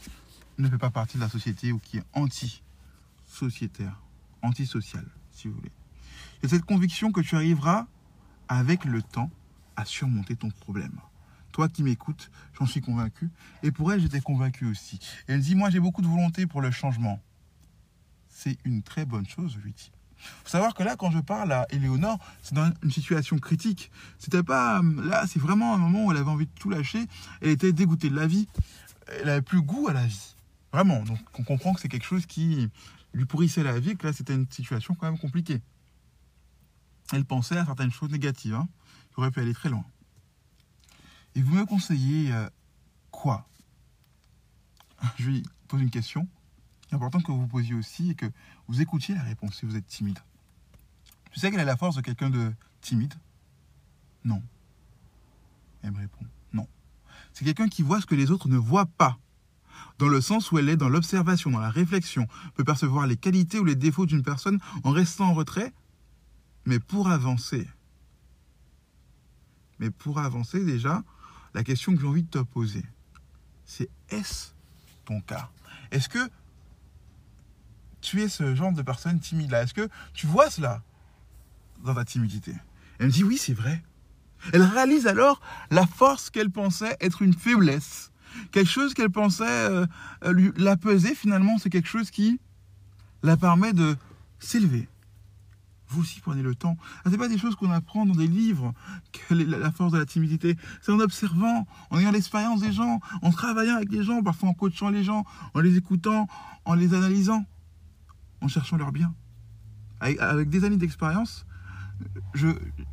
ne 0.58 0.68
fait 0.68 0.78
pas 0.78 0.90
partie 0.90 1.16
de 1.16 1.22
la 1.22 1.28
société 1.28 1.72
ou 1.72 1.78
qui 1.78 1.98
est 1.98 2.04
anti-sociétaire, 2.12 4.00
antisocial, 4.42 5.04
si 5.32 5.48
vous 5.48 5.54
voulez. 5.54 5.72
Il 6.42 6.48
cette 6.48 6.64
conviction 6.64 7.10
que 7.10 7.20
tu 7.20 7.34
arriveras 7.34 7.86
avec 8.48 8.84
le 8.84 9.02
temps 9.02 9.30
à 9.76 9.84
surmonter 9.84 10.36
ton 10.36 10.50
problème. 10.50 10.98
Toi 11.52 11.68
qui 11.68 11.82
m'écoutes, 11.82 12.30
j'en 12.58 12.66
suis 12.66 12.80
convaincu. 12.80 13.30
Et 13.62 13.70
pour 13.70 13.92
elle, 13.92 14.00
j'étais 14.00 14.20
convaincu 14.20 14.66
aussi. 14.66 14.98
elle 15.26 15.40
dit, 15.40 15.54
moi 15.54 15.70
j'ai 15.70 15.80
beaucoup 15.80 16.02
de 16.02 16.06
volonté 16.06 16.46
pour 16.46 16.60
le 16.60 16.70
changement. 16.70 17.20
C'est 18.28 18.58
une 18.64 18.82
très 18.82 19.06
bonne 19.06 19.26
chose, 19.26 19.54
je 19.54 19.60
lui 19.60 19.72
dis 19.72 19.90
faut 20.44 20.48
savoir 20.48 20.74
que 20.74 20.82
là, 20.82 20.96
quand 20.96 21.10
je 21.10 21.18
parle 21.18 21.52
à 21.52 21.66
Éléonore, 21.70 22.18
c'est 22.42 22.54
dans 22.54 22.70
une 22.82 22.90
situation 22.90 23.38
critique. 23.38 23.90
C'était 24.18 24.42
pas. 24.42 24.80
Là, 25.04 25.24
c'est 25.26 25.38
vraiment 25.38 25.74
un 25.74 25.78
moment 25.78 26.06
où 26.06 26.12
elle 26.12 26.18
avait 26.18 26.30
envie 26.30 26.46
de 26.46 26.52
tout 26.58 26.70
lâcher. 26.70 27.06
Elle 27.40 27.50
était 27.50 27.72
dégoûtée 27.72 28.10
de 28.10 28.16
la 28.16 28.26
vie. 28.26 28.48
Elle 29.20 29.28
avait 29.28 29.42
plus 29.42 29.62
goût 29.62 29.88
à 29.88 29.92
la 29.92 30.06
vie. 30.06 30.34
Vraiment. 30.72 31.02
Donc, 31.02 31.18
on 31.38 31.44
comprend 31.44 31.74
que 31.74 31.80
c'est 31.80 31.88
quelque 31.88 32.06
chose 32.06 32.26
qui 32.26 32.68
lui 33.12 33.24
pourrissait 33.24 33.62
la 33.62 33.78
vie, 33.78 33.96
que 33.96 34.06
là, 34.06 34.12
c'était 34.12 34.34
une 34.34 34.46
situation 34.50 34.94
quand 34.94 35.06
même 35.06 35.18
compliquée. 35.18 35.60
Elle 37.12 37.24
pensait 37.24 37.56
à 37.56 37.64
certaines 37.64 37.92
choses 37.92 38.10
négatives, 38.10 38.54
hein, 38.54 38.68
qui 39.10 39.20
auraient 39.20 39.30
pu 39.30 39.40
aller 39.40 39.54
très 39.54 39.68
loin. 39.68 39.84
Et 41.34 41.42
vous 41.42 41.54
me 41.54 41.64
conseillez 41.66 42.32
euh, 42.32 42.48
quoi? 43.10 43.46
Je 45.18 45.26
lui 45.26 45.42
pose 45.68 45.82
une 45.82 45.90
question. 45.90 46.26
C'est 46.88 46.96
important 46.96 47.20
que 47.20 47.32
vous 47.32 47.40
vous 47.40 47.46
posiez 47.48 47.74
aussi 47.74 48.10
et 48.10 48.14
que 48.14 48.26
vous 48.68 48.80
écoutiez 48.80 49.14
la 49.14 49.22
réponse 49.22 49.56
si 49.56 49.66
vous 49.66 49.76
êtes 49.76 49.86
timide. 49.86 50.18
Tu 51.32 51.40
sais 51.40 51.50
quelle 51.50 51.60
est 51.60 51.64
la 51.64 51.76
force 51.76 51.96
de 51.96 52.00
quelqu'un 52.00 52.30
de 52.30 52.52
timide? 52.80 53.14
Non. 54.24 54.42
Elle 55.82 55.92
me 55.92 55.98
répond 55.98 56.24
non. 56.52 56.66
C'est 57.32 57.44
quelqu'un 57.44 57.68
qui 57.68 57.82
voit 57.82 58.00
ce 58.00 58.06
que 58.06 58.14
les 58.14 58.30
autres 58.30 58.48
ne 58.48 58.56
voient 58.56 58.86
pas. 58.86 59.18
Dans 59.98 60.08
le 60.08 60.20
sens 60.20 60.50
où 60.52 60.58
elle 60.58 60.68
est 60.68 60.76
dans 60.76 60.88
l'observation, 60.88 61.50
dans 61.50 61.60
la 61.60 61.70
réflexion, 61.70 62.26
peut 62.54 62.64
percevoir 62.64 63.06
les 63.06 63.16
qualités 63.16 63.58
ou 63.58 63.64
les 63.64 63.74
défauts 63.74 64.06
d'une 64.06 64.22
personne 64.22 64.58
en 64.84 64.90
restant 64.90 65.28
en 65.28 65.34
retrait, 65.34 65.72
mais 66.66 66.80
pour 66.80 67.08
avancer. 67.08 67.66
Mais 69.78 69.90
pour 69.90 70.18
avancer 70.18 70.64
déjà, 70.64 71.02
la 71.54 71.64
question 71.64 71.94
que 71.94 72.00
j'ai 72.00 72.06
envie 72.06 72.22
de 72.22 72.28
te 72.30 72.38
poser, 72.38 72.84
c'est 73.64 73.88
est-ce 74.10 74.50
ton 75.04 75.20
cas? 75.20 75.50
Est-ce 75.90 76.08
que 76.08 76.28
tu 78.00 78.22
es 78.22 78.28
ce 78.28 78.54
genre 78.54 78.72
de 78.72 78.82
personne 78.82 79.18
timide 79.20 79.50
là 79.50 79.62
Est-ce 79.62 79.74
que 79.74 79.88
tu 80.12 80.26
vois 80.26 80.50
cela 80.50 80.82
dans 81.84 81.94
ta 81.94 82.04
timidité? 82.04 82.54
Elle 82.98 83.06
me 83.06 83.12
dit 83.12 83.24
oui, 83.24 83.38
c'est 83.38 83.54
vrai. 83.54 83.82
Elle 84.52 84.62
réalise 84.62 85.06
alors 85.06 85.40
la 85.70 85.86
force 85.86 86.30
qu'elle 86.30 86.50
pensait 86.50 86.96
être 87.00 87.22
une 87.22 87.34
faiblesse. 87.34 88.10
Quelque 88.52 88.70
chose 88.70 88.92
qu'elle 88.92 89.10
pensait 89.10 89.44
euh, 89.48 89.86
la 90.56 90.76
peser, 90.76 91.14
finalement, 91.14 91.58
c'est 91.58 91.70
quelque 91.70 91.88
chose 91.88 92.10
qui 92.10 92.38
la 93.22 93.36
permet 93.36 93.72
de 93.72 93.96
s'élever. 94.38 94.88
Vous 95.88 96.02
aussi 96.02 96.20
prenez 96.20 96.42
le 96.42 96.54
temps. 96.54 96.76
Ce 97.04 97.10
n'est 97.10 97.18
pas 97.18 97.28
des 97.28 97.38
choses 97.38 97.54
qu'on 97.54 97.70
apprend 97.70 98.06
dans 98.06 98.14
des 98.14 98.26
livres, 98.26 98.74
la 99.30 99.70
force 99.70 99.92
de 99.92 99.98
la 99.98 100.06
timidité? 100.06 100.56
C'est 100.82 100.92
en 100.92 101.00
observant, 101.00 101.66
en 101.90 101.98
ayant 101.98 102.10
l'expérience 102.10 102.60
des 102.60 102.72
gens, 102.72 103.00
en 103.22 103.30
travaillant 103.30 103.76
avec 103.76 103.92
les 103.92 104.02
gens, 104.02 104.22
parfois 104.22 104.48
en 104.48 104.54
coachant 104.54 104.90
les 104.90 105.04
gens, 105.04 105.24
en 105.54 105.60
les 105.60 105.76
écoutant, 105.76 106.26
en 106.64 106.74
les 106.74 106.94
analysant 106.94 107.44
en 108.40 108.48
cherchant 108.48 108.76
leur 108.76 108.92
bien. 108.92 109.14
Avec, 110.00 110.50
des 110.50 110.64
années 110.64 110.76
d'expérience, 110.76 111.46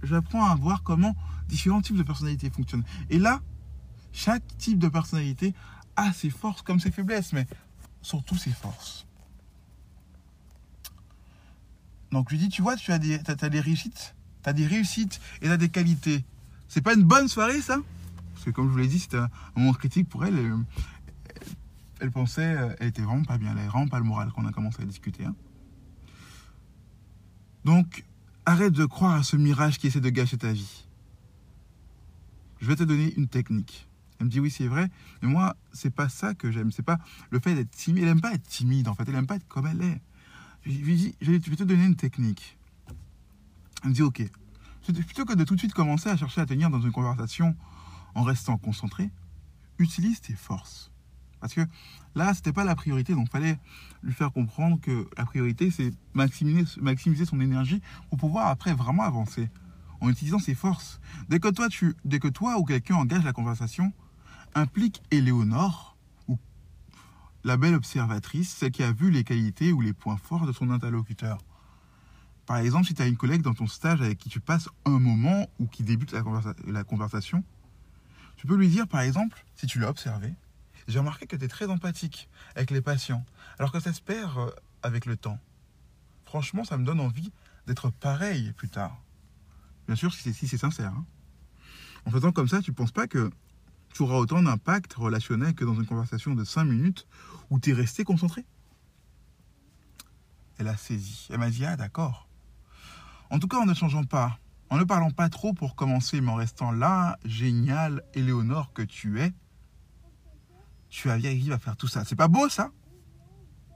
j'apprends 0.02 0.46
à 0.46 0.56
voir 0.56 0.84
comment 0.84 1.16
différents 1.48 1.82
types 1.82 1.98
de 1.98 2.04
personnalités 2.04 2.50
fonctionnent. 2.50 2.86
Et 3.10 3.20
là, 3.20 3.42
chaque 4.12 4.46
type 4.58 4.80
de 4.80 4.88
personnalité 4.88 5.54
a 5.96 6.14
ses 6.14 6.30
forces 6.30 6.62
comme 6.62 6.80
ses 6.80 6.92
faiblesses, 6.92 7.34
mais 7.34 7.46
surtout 8.02 8.36
ses 8.36 8.52
forces. 8.52 9.06
Donc 12.14 12.32
lui 12.32 12.38
dis, 12.38 12.50
tu 12.50 12.62
vois, 12.62 12.76
tu 12.76 12.92
as 12.92 13.00
des, 13.00 13.18
des 13.18 13.60
réussites, 13.60 14.16
des 14.46 14.68
réussites 14.68 15.20
et 15.42 15.48
tu 15.48 15.52
as 15.52 15.58
des 15.58 15.70
qualités. 15.70 16.24
C'est 16.68 16.82
pas 16.82 16.94
une 16.94 17.04
bonne 17.04 17.28
soirée 17.28 17.62
ça? 17.62 17.80
Parce 18.34 18.46
que 18.46 18.52
comme 18.52 18.68
je 18.68 18.72
vous 18.72 18.78
l'ai 18.78 18.88
dit, 18.88 19.00
c'était 19.00 19.18
un 19.18 19.30
moment 19.56 19.74
critique 19.74 20.08
pour 20.08 20.26
elle 20.26 20.64
elle 22.00 22.12
pensait, 22.12 22.58
euh, 22.58 22.76
elle 22.80 22.90
était 22.90 23.02
vraiment 23.02 23.24
pas 23.24 23.38
bien, 23.38 23.52
elle 23.52 23.60
avait 23.60 23.68
vraiment 23.68 23.88
pas 23.88 23.98
le 23.98 24.04
moral 24.04 24.30
quand 24.36 24.44
on 24.44 24.48
a 24.48 24.52
commencé 24.52 24.82
à 24.82 24.86
discuter. 24.86 25.24
Hein. 25.24 25.36
Donc, 27.64 28.04
arrête 28.46 28.74
de 28.74 28.86
croire 28.86 29.14
à 29.14 29.24
ce 29.24 29.38
mirage 29.38 29.78
qui 29.80 29.88
essaie 29.88 30.02
de 30.02 30.10
gâcher 30.10 30.38
ta 30.38 30.52
vie. 30.52 30.86
Je 32.60 32.68
vais 32.68 32.76
te 32.76 32.84
donner 32.84 33.14
une 33.16 33.30
technique. 33.30 33.88
Elle 34.20 34.26
me 34.26 34.32
dit 34.32 34.42
oui, 34.42 34.52
c'est 34.52 34.68
vrai, 34.68 34.90
mais 35.22 35.30
moi, 35.30 35.56
c'est 35.72 35.96
pas 35.96 36.10
ça 36.10 36.34
que 36.34 36.52
j'aime. 36.52 36.72
C'est 36.72 36.84
pas 36.84 37.00
le 37.30 37.40
fait 37.40 37.56
d'être 37.56 37.72
timide. 37.72 38.04
Elle 38.04 38.10
aime 38.10 38.22
pas 38.22 38.34
être 38.34 38.48
timide, 38.48 38.90
en 38.90 38.96
fait. 38.96 39.08
Elle 39.08 39.16
aime 39.16 39.28
pas 39.28 39.36
être 39.38 39.48
comme 39.48 39.68
elle 39.68 39.82
est. 39.82 40.02
Je 40.66 40.72
lui 40.72 40.96
dis, 40.96 41.16
je 41.22 41.32
vais 41.32 41.40
te 41.40 41.64
donner 41.64 41.86
une 41.86 41.96
technique. 41.96 42.58
Elle 43.84 43.90
me 43.90 43.94
dit 43.94 44.02
ok. 44.02 44.24
Plutôt 44.86 45.26
que 45.26 45.34
de 45.34 45.44
tout 45.44 45.56
de 45.56 45.60
suite 45.60 45.74
commencer 45.74 46.10
à 46.10 46.18
chercher 46.18 46.42
à 46.42 46.46
tenir 46.46 46.70
dans 46.70 46.82
une 46.82 46.92
conversation 46.92 47.56
en 48.16 48.24
restant 48.24 48.58
concentré, 48.58 49.10
utilise 49.78 50.22
tes 50.22 50.34
forces. 50.34 50.92
Parce 51.40 51.54
que 51.54 51.62
là, 52.16 52.34
c'était 52.34 52.54
pas 52.54 52.64
la 52.64 52.76
priorité, 52.76 53.14
donc 53.14 53.28
il 53.28 53.32
fallait 53.32 53.60
lui 54.02 54.14
faire 54.14 54.32
comprendre 54.32 54.80
que 54.80 55.10
la 55.18 55.26
priorité, 55.26 55.72
c'est 55.72 55.92
maximiser, 56.14 57.26
son 57.26 57.42
énergie 57.42 57.82
pour 58.10 58.18
pouvoir 58.18 58.48
après 58.48 58.74
vraiment 58.74 59.04
avancer 59.04 59.50
en 60.00 60.10
utilisant 60.10 60.40
ses 60.40 60.56
forces. 60.56 61.02
Dès 61.28 61.40
que 61.40 61.50
toi, 61.50 61.68
dès 62.06 62.20
que 62.20 62.30
toi 62.30 62.58
ou 62.60 62.64
quelqu'un 62.64 62.96
engage 62.96 63.26
la 63.26 63.34
conversation, 63.34 63.92
implique 64.56 65.02
Éléonore, 65.12 65.93
la 67.44 67.58
belle 67.58 67.76
observatrice, 67.76 68.54
celle 68.54 68.72
qui 68.72 68.84
a 68.84 68.92
vu 68.92 69.12
les 69.12 69.24
qualités 69.24 69.74
ou 69.74 69.82
les 69.82 69.94
points 69.94 70.18
forts 70.18 70.46
de 70.46 70.52
son 70.52 70.70
interlocuteur. 70.70 71.40
Par 72.46 72.58
exemple, 72.58 72.88
si 72.88 72.94
tu 72.94 73.02
as 73.02 73.08
une 73.08 73.18
collègue 73.18 73.42
dans 73.42 73.54
ton 73.54 73.68
stage 73.68 74.02
avec 74.02 74.18
qui 74.18 74.30
tu 74.30 74.40
passes 74.40 74.70
un 74.86 75.00
moment 75.00 75.50
ou 75.60 75.68
qui 75.68 75.84
débute 75.84 76.12
la, 76.12 76.84
conversation, 76.84 77.44
tu 78.36 78.48
peux 78.48 78.56
lui 78.56 78.68
dire, 78.68 78.88
par 78.88 79.02
exemple, 79.02 79.46
si 79.56 79.66
tu 79.66 79.80
l'as 79.80 79.90
observé, 79.90 80.34
j'ai 80.88 81.00
remarqué 81.00 81.26
que 81.26 81.36
tu 81.36 81.46
es 81.46 81.48
très 81.48 81.68
empathique 81.68 82.30
avec 82.56 82.72
les 82.72 82.82
patients, 82.82 83.26
alors 83.60 83.72
que 83.72 83.80
ça 83.80 83.94
se 83.94 84.02
perd 84.02 84.38
euh, 84.38 84.52
avec 84.82 85.06
le 85.06 85.16
temps. 85.16 85.40
Franchement, 86.26 86.66
ça 86.66 86.78
me 86.78 86.86
donne 86.86 87.00
envie 87.00 87.32
d'être 87.68 87.90
pareil 87.90 88.52
plus 88.54 88.70
tard. 88.70 89.02
Bien 89.88 89.96
sûr, 89.96 90.14
si 90.14 90.34
c'est 90.34 90.58
sincère. 90.58 90.92
Hein. 90.92 91.06
En 92.06 92.12
faisant 92.12 92.32
comme 92.32 92.48
ça, 92.48 92.62
tu 92.62 92.72
ne 92.72 92.76
penses 92.76 92.92
pas 92.92 93.08
que 93.08 93.32
tu 93.94 94.02
auras 94.02 94.16
autant 94.16 94.42
d'impact 94.42 94.94
relationnel 94.96 95.54
que 95.54 95.64
dans 95.64 95.76
une 95.76 95.86
conversation 95.86 96.34
de 96.34 96.44
5 96.44 96.64
minutes 96.66 97.08
où 97.50 97.60
tu 97.60 97.70
es 97.70 97.74
resté 97.74 98.04
concentré 98.04 98.44
Elle 100.58 100.68
a 100.68 100.76
saisi. 100.76 101.28
Elle 101.30 101.38
m'a 101.38 101.50
dit, 101.50 101.66
ah 101.66 101.76
d'accord. 101.76 102.28
En 103.30 103.40
tout 103.40 103.48
cas, 103.48 103.58
en 103.58 103.66
ne 103.66 103.74
changeant 103.74 104.04
pas, 104.04 104.40
en 104.70 104.78
ne 104.78 104.84
parlant 104.84 105.12
pas 105.12 105.30
trop 105.30 105.54
pour 105.54 105.76
commencer, 105.76 106.22
mais 106.22 106.32
en 106.32 106.36
restant 106.36 106.72
là, 106.72 107.18
génial, 107.24 108.04
Éléonore 108.14 108.74
que 108.74 108.82
tu 108.82 109.22
es, 109.22 109.32
tu 110.90 111.10
arrives 111.10 111.52
à 111.52 111.60
faire 111.60 111.78
tout 111.78 111.88
ça. 111.88 112.04
C'est 112.06 112.16
pas 112.16 112.28
beau 112.28 112.50
ça? 112.50 112.72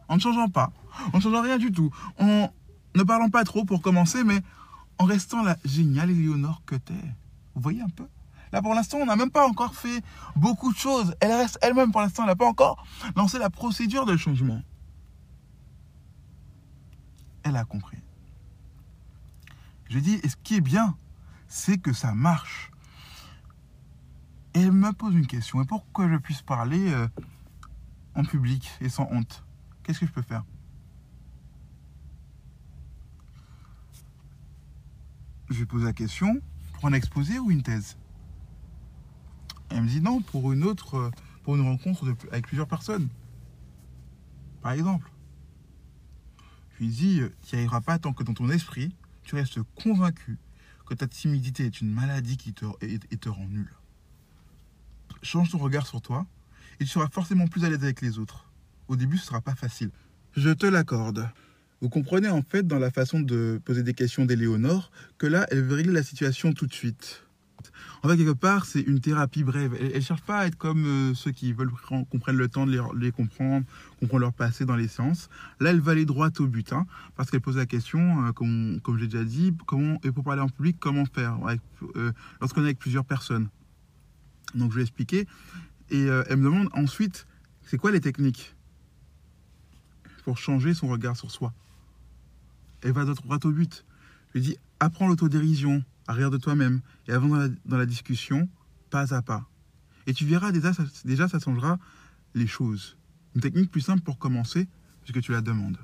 En 0.08 0.16
ne 0.16 0.22
changeant 0.22 0.50
pas, 0.50 0.72
en 1.14 1.18
ne 1.18 1.22
changeant 1.22 1.42
rien 1.42 1.58
du 1.58 1.72
tout, 1.72 1.92
en 2.20 2.52
ne 2.96 3.04
parlant 3.04 3.30
pas 3.30 3.44
trop 3.44 3.66
pour 3.66 3.82
commencer, 3.82 4.24
mais 4.24 4.42
en 4.98 5.06
restant 5.06 5.44
la 5.44 5.58
géniale 5.66 6.10
Éléonore 6.10 6.64
que 6.66 6.76
tu 6.76 6.94
es. 6.94 7.16
Vous 7.54 7.62
voyez 7.62 7.82
un 7.82 7.90
peu? 7.90 8.08
Là, 8.52 8.62
pour 8.62 8.74
l'instant, 8.74 8.98
on 8.98 9.06
n'a 9.06 9.16
même 9.16 9.32
pas 9.32 9.48
encore 9.48 9.76
fait 9.76 10.02
beaucoup 10.36 10.72
de 10.72 10.78
choses. 10.78 11.16
Elle 11.20 11.32
reste 11.32 11.58
elle-même, 11.62 11.92
pour 11.92 12.02
l'instant, 12.02 12.24
elle 12.24 12.30
n'a 12.30 12.36
pas 12.36 12.48
encore 12.48 12.86
lancé 13.16 13.38
la 13.40 13.50
procédure 13.50 14.06
de 14.06 14.16
changement. 14.16 14.62
Elle 17.44 17.56
a 17.56 17.66
compris. 17.66 17.98
Je 19.90 20.00
dis, 20.00 20.20
et 20.24 20.30
ce 20.30 20.36
qui 20.36 20.56
est 20.56 20.62
bien, 20.62 20.98
c'est 21.48 21.78
que 21.78 21.94
ça 21.94 22.14
marche. 22.14 22.72
Elle 24.54 24.72
me 24.72 24.92
pose 24.92 25.14
une 25.14 25.28
question. 25.28 25.62
Et 25.62 25.66
pour 25.66 25.86
que 25.94 26.10
je 26.10 26.18
puisse 26.18 26.42
parler 26.42 26.92
euh, 26.92 27.08
en 28.16 28.24
public 28.24 28.70
et 28.82 28.90
sans 28.90 29.08
honte, 29.12 29.44
qu'est-ce 29.84 30.00
que 30.00 30.08
je 30.08 30.12
peux 30.12 30.22
faire? 30.22 30.44
Je 35.50 35.60
vais 35.60 35.66
poser 35.66 35.86
la 35.86 35.94
question 35.94 36.42
pour 36.74 36.86
un 36.88 36.94
exposé 36.94 37.40
ou 37.40 37.52
une 37.52 37.64
thèse? 37.64 37.98
Elle 39.70 39.84
me 39.84 39.88
dit 39.88 40.02
non, 40.02 40.22
pour 40.22 40.52
une 40.54 40.64
autre, 40.64 40.96
euh, 40.96 41.12
pour 41.44 41.56
une 41.56 41.62
rencontre 41.64 42.16
avec 42.32 42.48
plusieurs 42.48 42.68
personnes. 42.68 43.10
Par 44.62 44.72
exemple. 44.72 45.12
Je 46.78 46.84
lui 46.84 46.92
dis, 46.92 47.22
euh, 47.22 47.30
tu 47.48 47.56
n'y 47.56 47.62
arriveras 47.62 47.82
pas 47.82 47.98
tant 47.98 48.14
que 48.14 48.24
dans 48.24 48.34
ton 48.34 48.50
esprit, 48.50 48.96
tu 49.24 49.36
restes 49.36 49.60
convaincu 49.82 50.38
que 50.86 50.94
ta 50.94 51.08
timidité 51.08 51.66
est 51.66 51.82
une 51.82 51.92
maladie 51.92 52.38
qui 52.38 52.54
te, 52.54 53.30
rend 53.30 53.48
nul. 53.48 53.70
Change 55.22 55.52
ton 55.52 55.58
regard 55.58 55.86
sur 55.86 56.02
toi 56.02 56.26
et 56.80 56.86
tu 56.86 56.90
seras 56.90 57.10
forcément 57.10 57.48
plus 57.48 57.66
à 57.66 57.70
l'aise 57.70 57.84
avec 57.84 58.02
les 58.02 58.20
autres. 58.20 58.50
Au 58.88 58.96
début, 58.96 59.18
ce 59.18 59.24
ne 59.24 59.28
sera 59.28 59.42
pas 59.42 59.56
facile. 59.56 59.90
Je 60.36 60.50
te 60.50 60.66
l'accorde. 60.66 61.30
Vous 61.82 61.90
comprenez 61.90 62.30
en 62.30 62.42
fait 62.42 62.66
dans 62.66 62.80
la 62.80 62.90
façon 62.90 63.20
de 63.20 63.60
poser 63.66 63.84
des 63.84 63.94
questions 63.94 64.26
d'Éléonore 64.26 64.92
que 65.18 65.28
là, 65.28 65.46
elle 65.52 65.64
veut 65.64 65.76
régler 65.76 65.94
la 65.94 66.04
situation 66.04 66.54
tout 66.54 66.68
de 66.68 66.74
suite. 66.74 67.27
En 68.04 68.10
fait, 68.10 68.18
quelque 68.18 68.32
part, 68.32 68.66
c'est 68.66 68.82
une 68.82 69.00
thérapie 69.00 69.44
brève. 69.44 69.76
Elle 69.80 69.96
ne 69.96 70.00
cherche 70.00 70.22
pas 70.22 70.40
à 70.40 70.46
être 70.48 70.58
comme 70.58 70.86
euh, 70.86 71.14
ceux 71.14 71.32
qui 71.32 71.54
veulent 71.54 71.72
qu'on 71.72 72.20
prenne 72.20 72.38
le 72.38 72.48
temps 72.48 72.66
de 72.66 72.80
les, 72.96 73.12
comprendre, 73.12 73.66
comprendre 74.00 74.22
leur 74.22 74.34
passé 74.34 74.66
dans 74.66 74.76
les 74.76 74.88
séances. 74.88 75.30
Là, 75.60 75.72
elle 75.72 75.80
va 75.80 75.94
aller 75.94 76.06
droit 76.06 76.30
au 76.40 76.48
but, 76.48 76.74
hein, 76.74 76.86
parce 77.16 77.32
qu'elle 77.32 77.42
pose 77.42 77.58
la 77.58 77.66
question, 77.66 78.26
euh, 78.26 78.32
comme, 78.32 78.80
comme 78.82 78.98
j'ai 78.98 79.08
déjà 79.08 79.24
dit, 79.24 79.54
comment, 79.66 80.00
et 80.04 80.12
pour 80.12 80.24
parler 80.24 80.42
en 80.42 80.50
public, 80.50 80.78
comment 80.80 81.06
faire 81.06 81.38
euh, 81.96 82.12
lorsqu'on 82.40 82.62
est 82.62 82.66
avec 82.66 82.80
plusieurs 82.80 83.06
personnes. 83.06 83.50
Donc, 84.56 84.72
je 84.72 84.78
vais 84.78 84.84
expliquer. 84.84 85.28
Et 85.90 86.06
elle 86.06 86.38
me 86.38 86.44
demande 86.44 86.70
ensuite, 86.74 87.28
c'est 87.64 87.78
quoi 87.78 87.92
les 87.92 88.02
techniques 88.02 88.56
pour 90.26 90.38
changer 90.38 90.74
son 90.74 90.88
regard 90.90 91.16
sur 91.16 91.32
soi? 91.32 91.54
Elle 92.82 92.92
va 92.92 93.06
droit 93.06 93.40
au 93.44 93.52
but. 93.52 93.86
Je 94.30 94.40
lui 94.40 94.42
dis, 94.42 94.58
apprends 94.80 95.08
l'autodérision, 95.08 95.84
arrière 96.08 96.32
de 96.32 96.38
toi-même 96.38 96.82
et 97.08 97.12
avant 97.12 97.28
dans 97.66 97.78
la, 97.78 97.86
discussion, 97.86 98.50
pas 98.90 99.14
à 99.14 99.22
pas. 99.22 99.48
Et 100.06 100.14
tu 100.14 100.26
verras 100.26 100.52
déjà 100.52 100.74
ça, 100.74 100.84
déjà, 101.06 101.28
ça 101.28 101.40
changera 101.40 101.78
les 102.34 102.48
choses. 102.48 102.98
Une 103.36 103.42
technique 103.42 103.72
plus 103.72 103.82
simple 103.82 104.02
pour 104.02 104.18
commencer, 104.18 104.68
puisque 105.04 105.22
tu 105.22 105.32
la 105.32 105.42
demandes. 105.42 105.78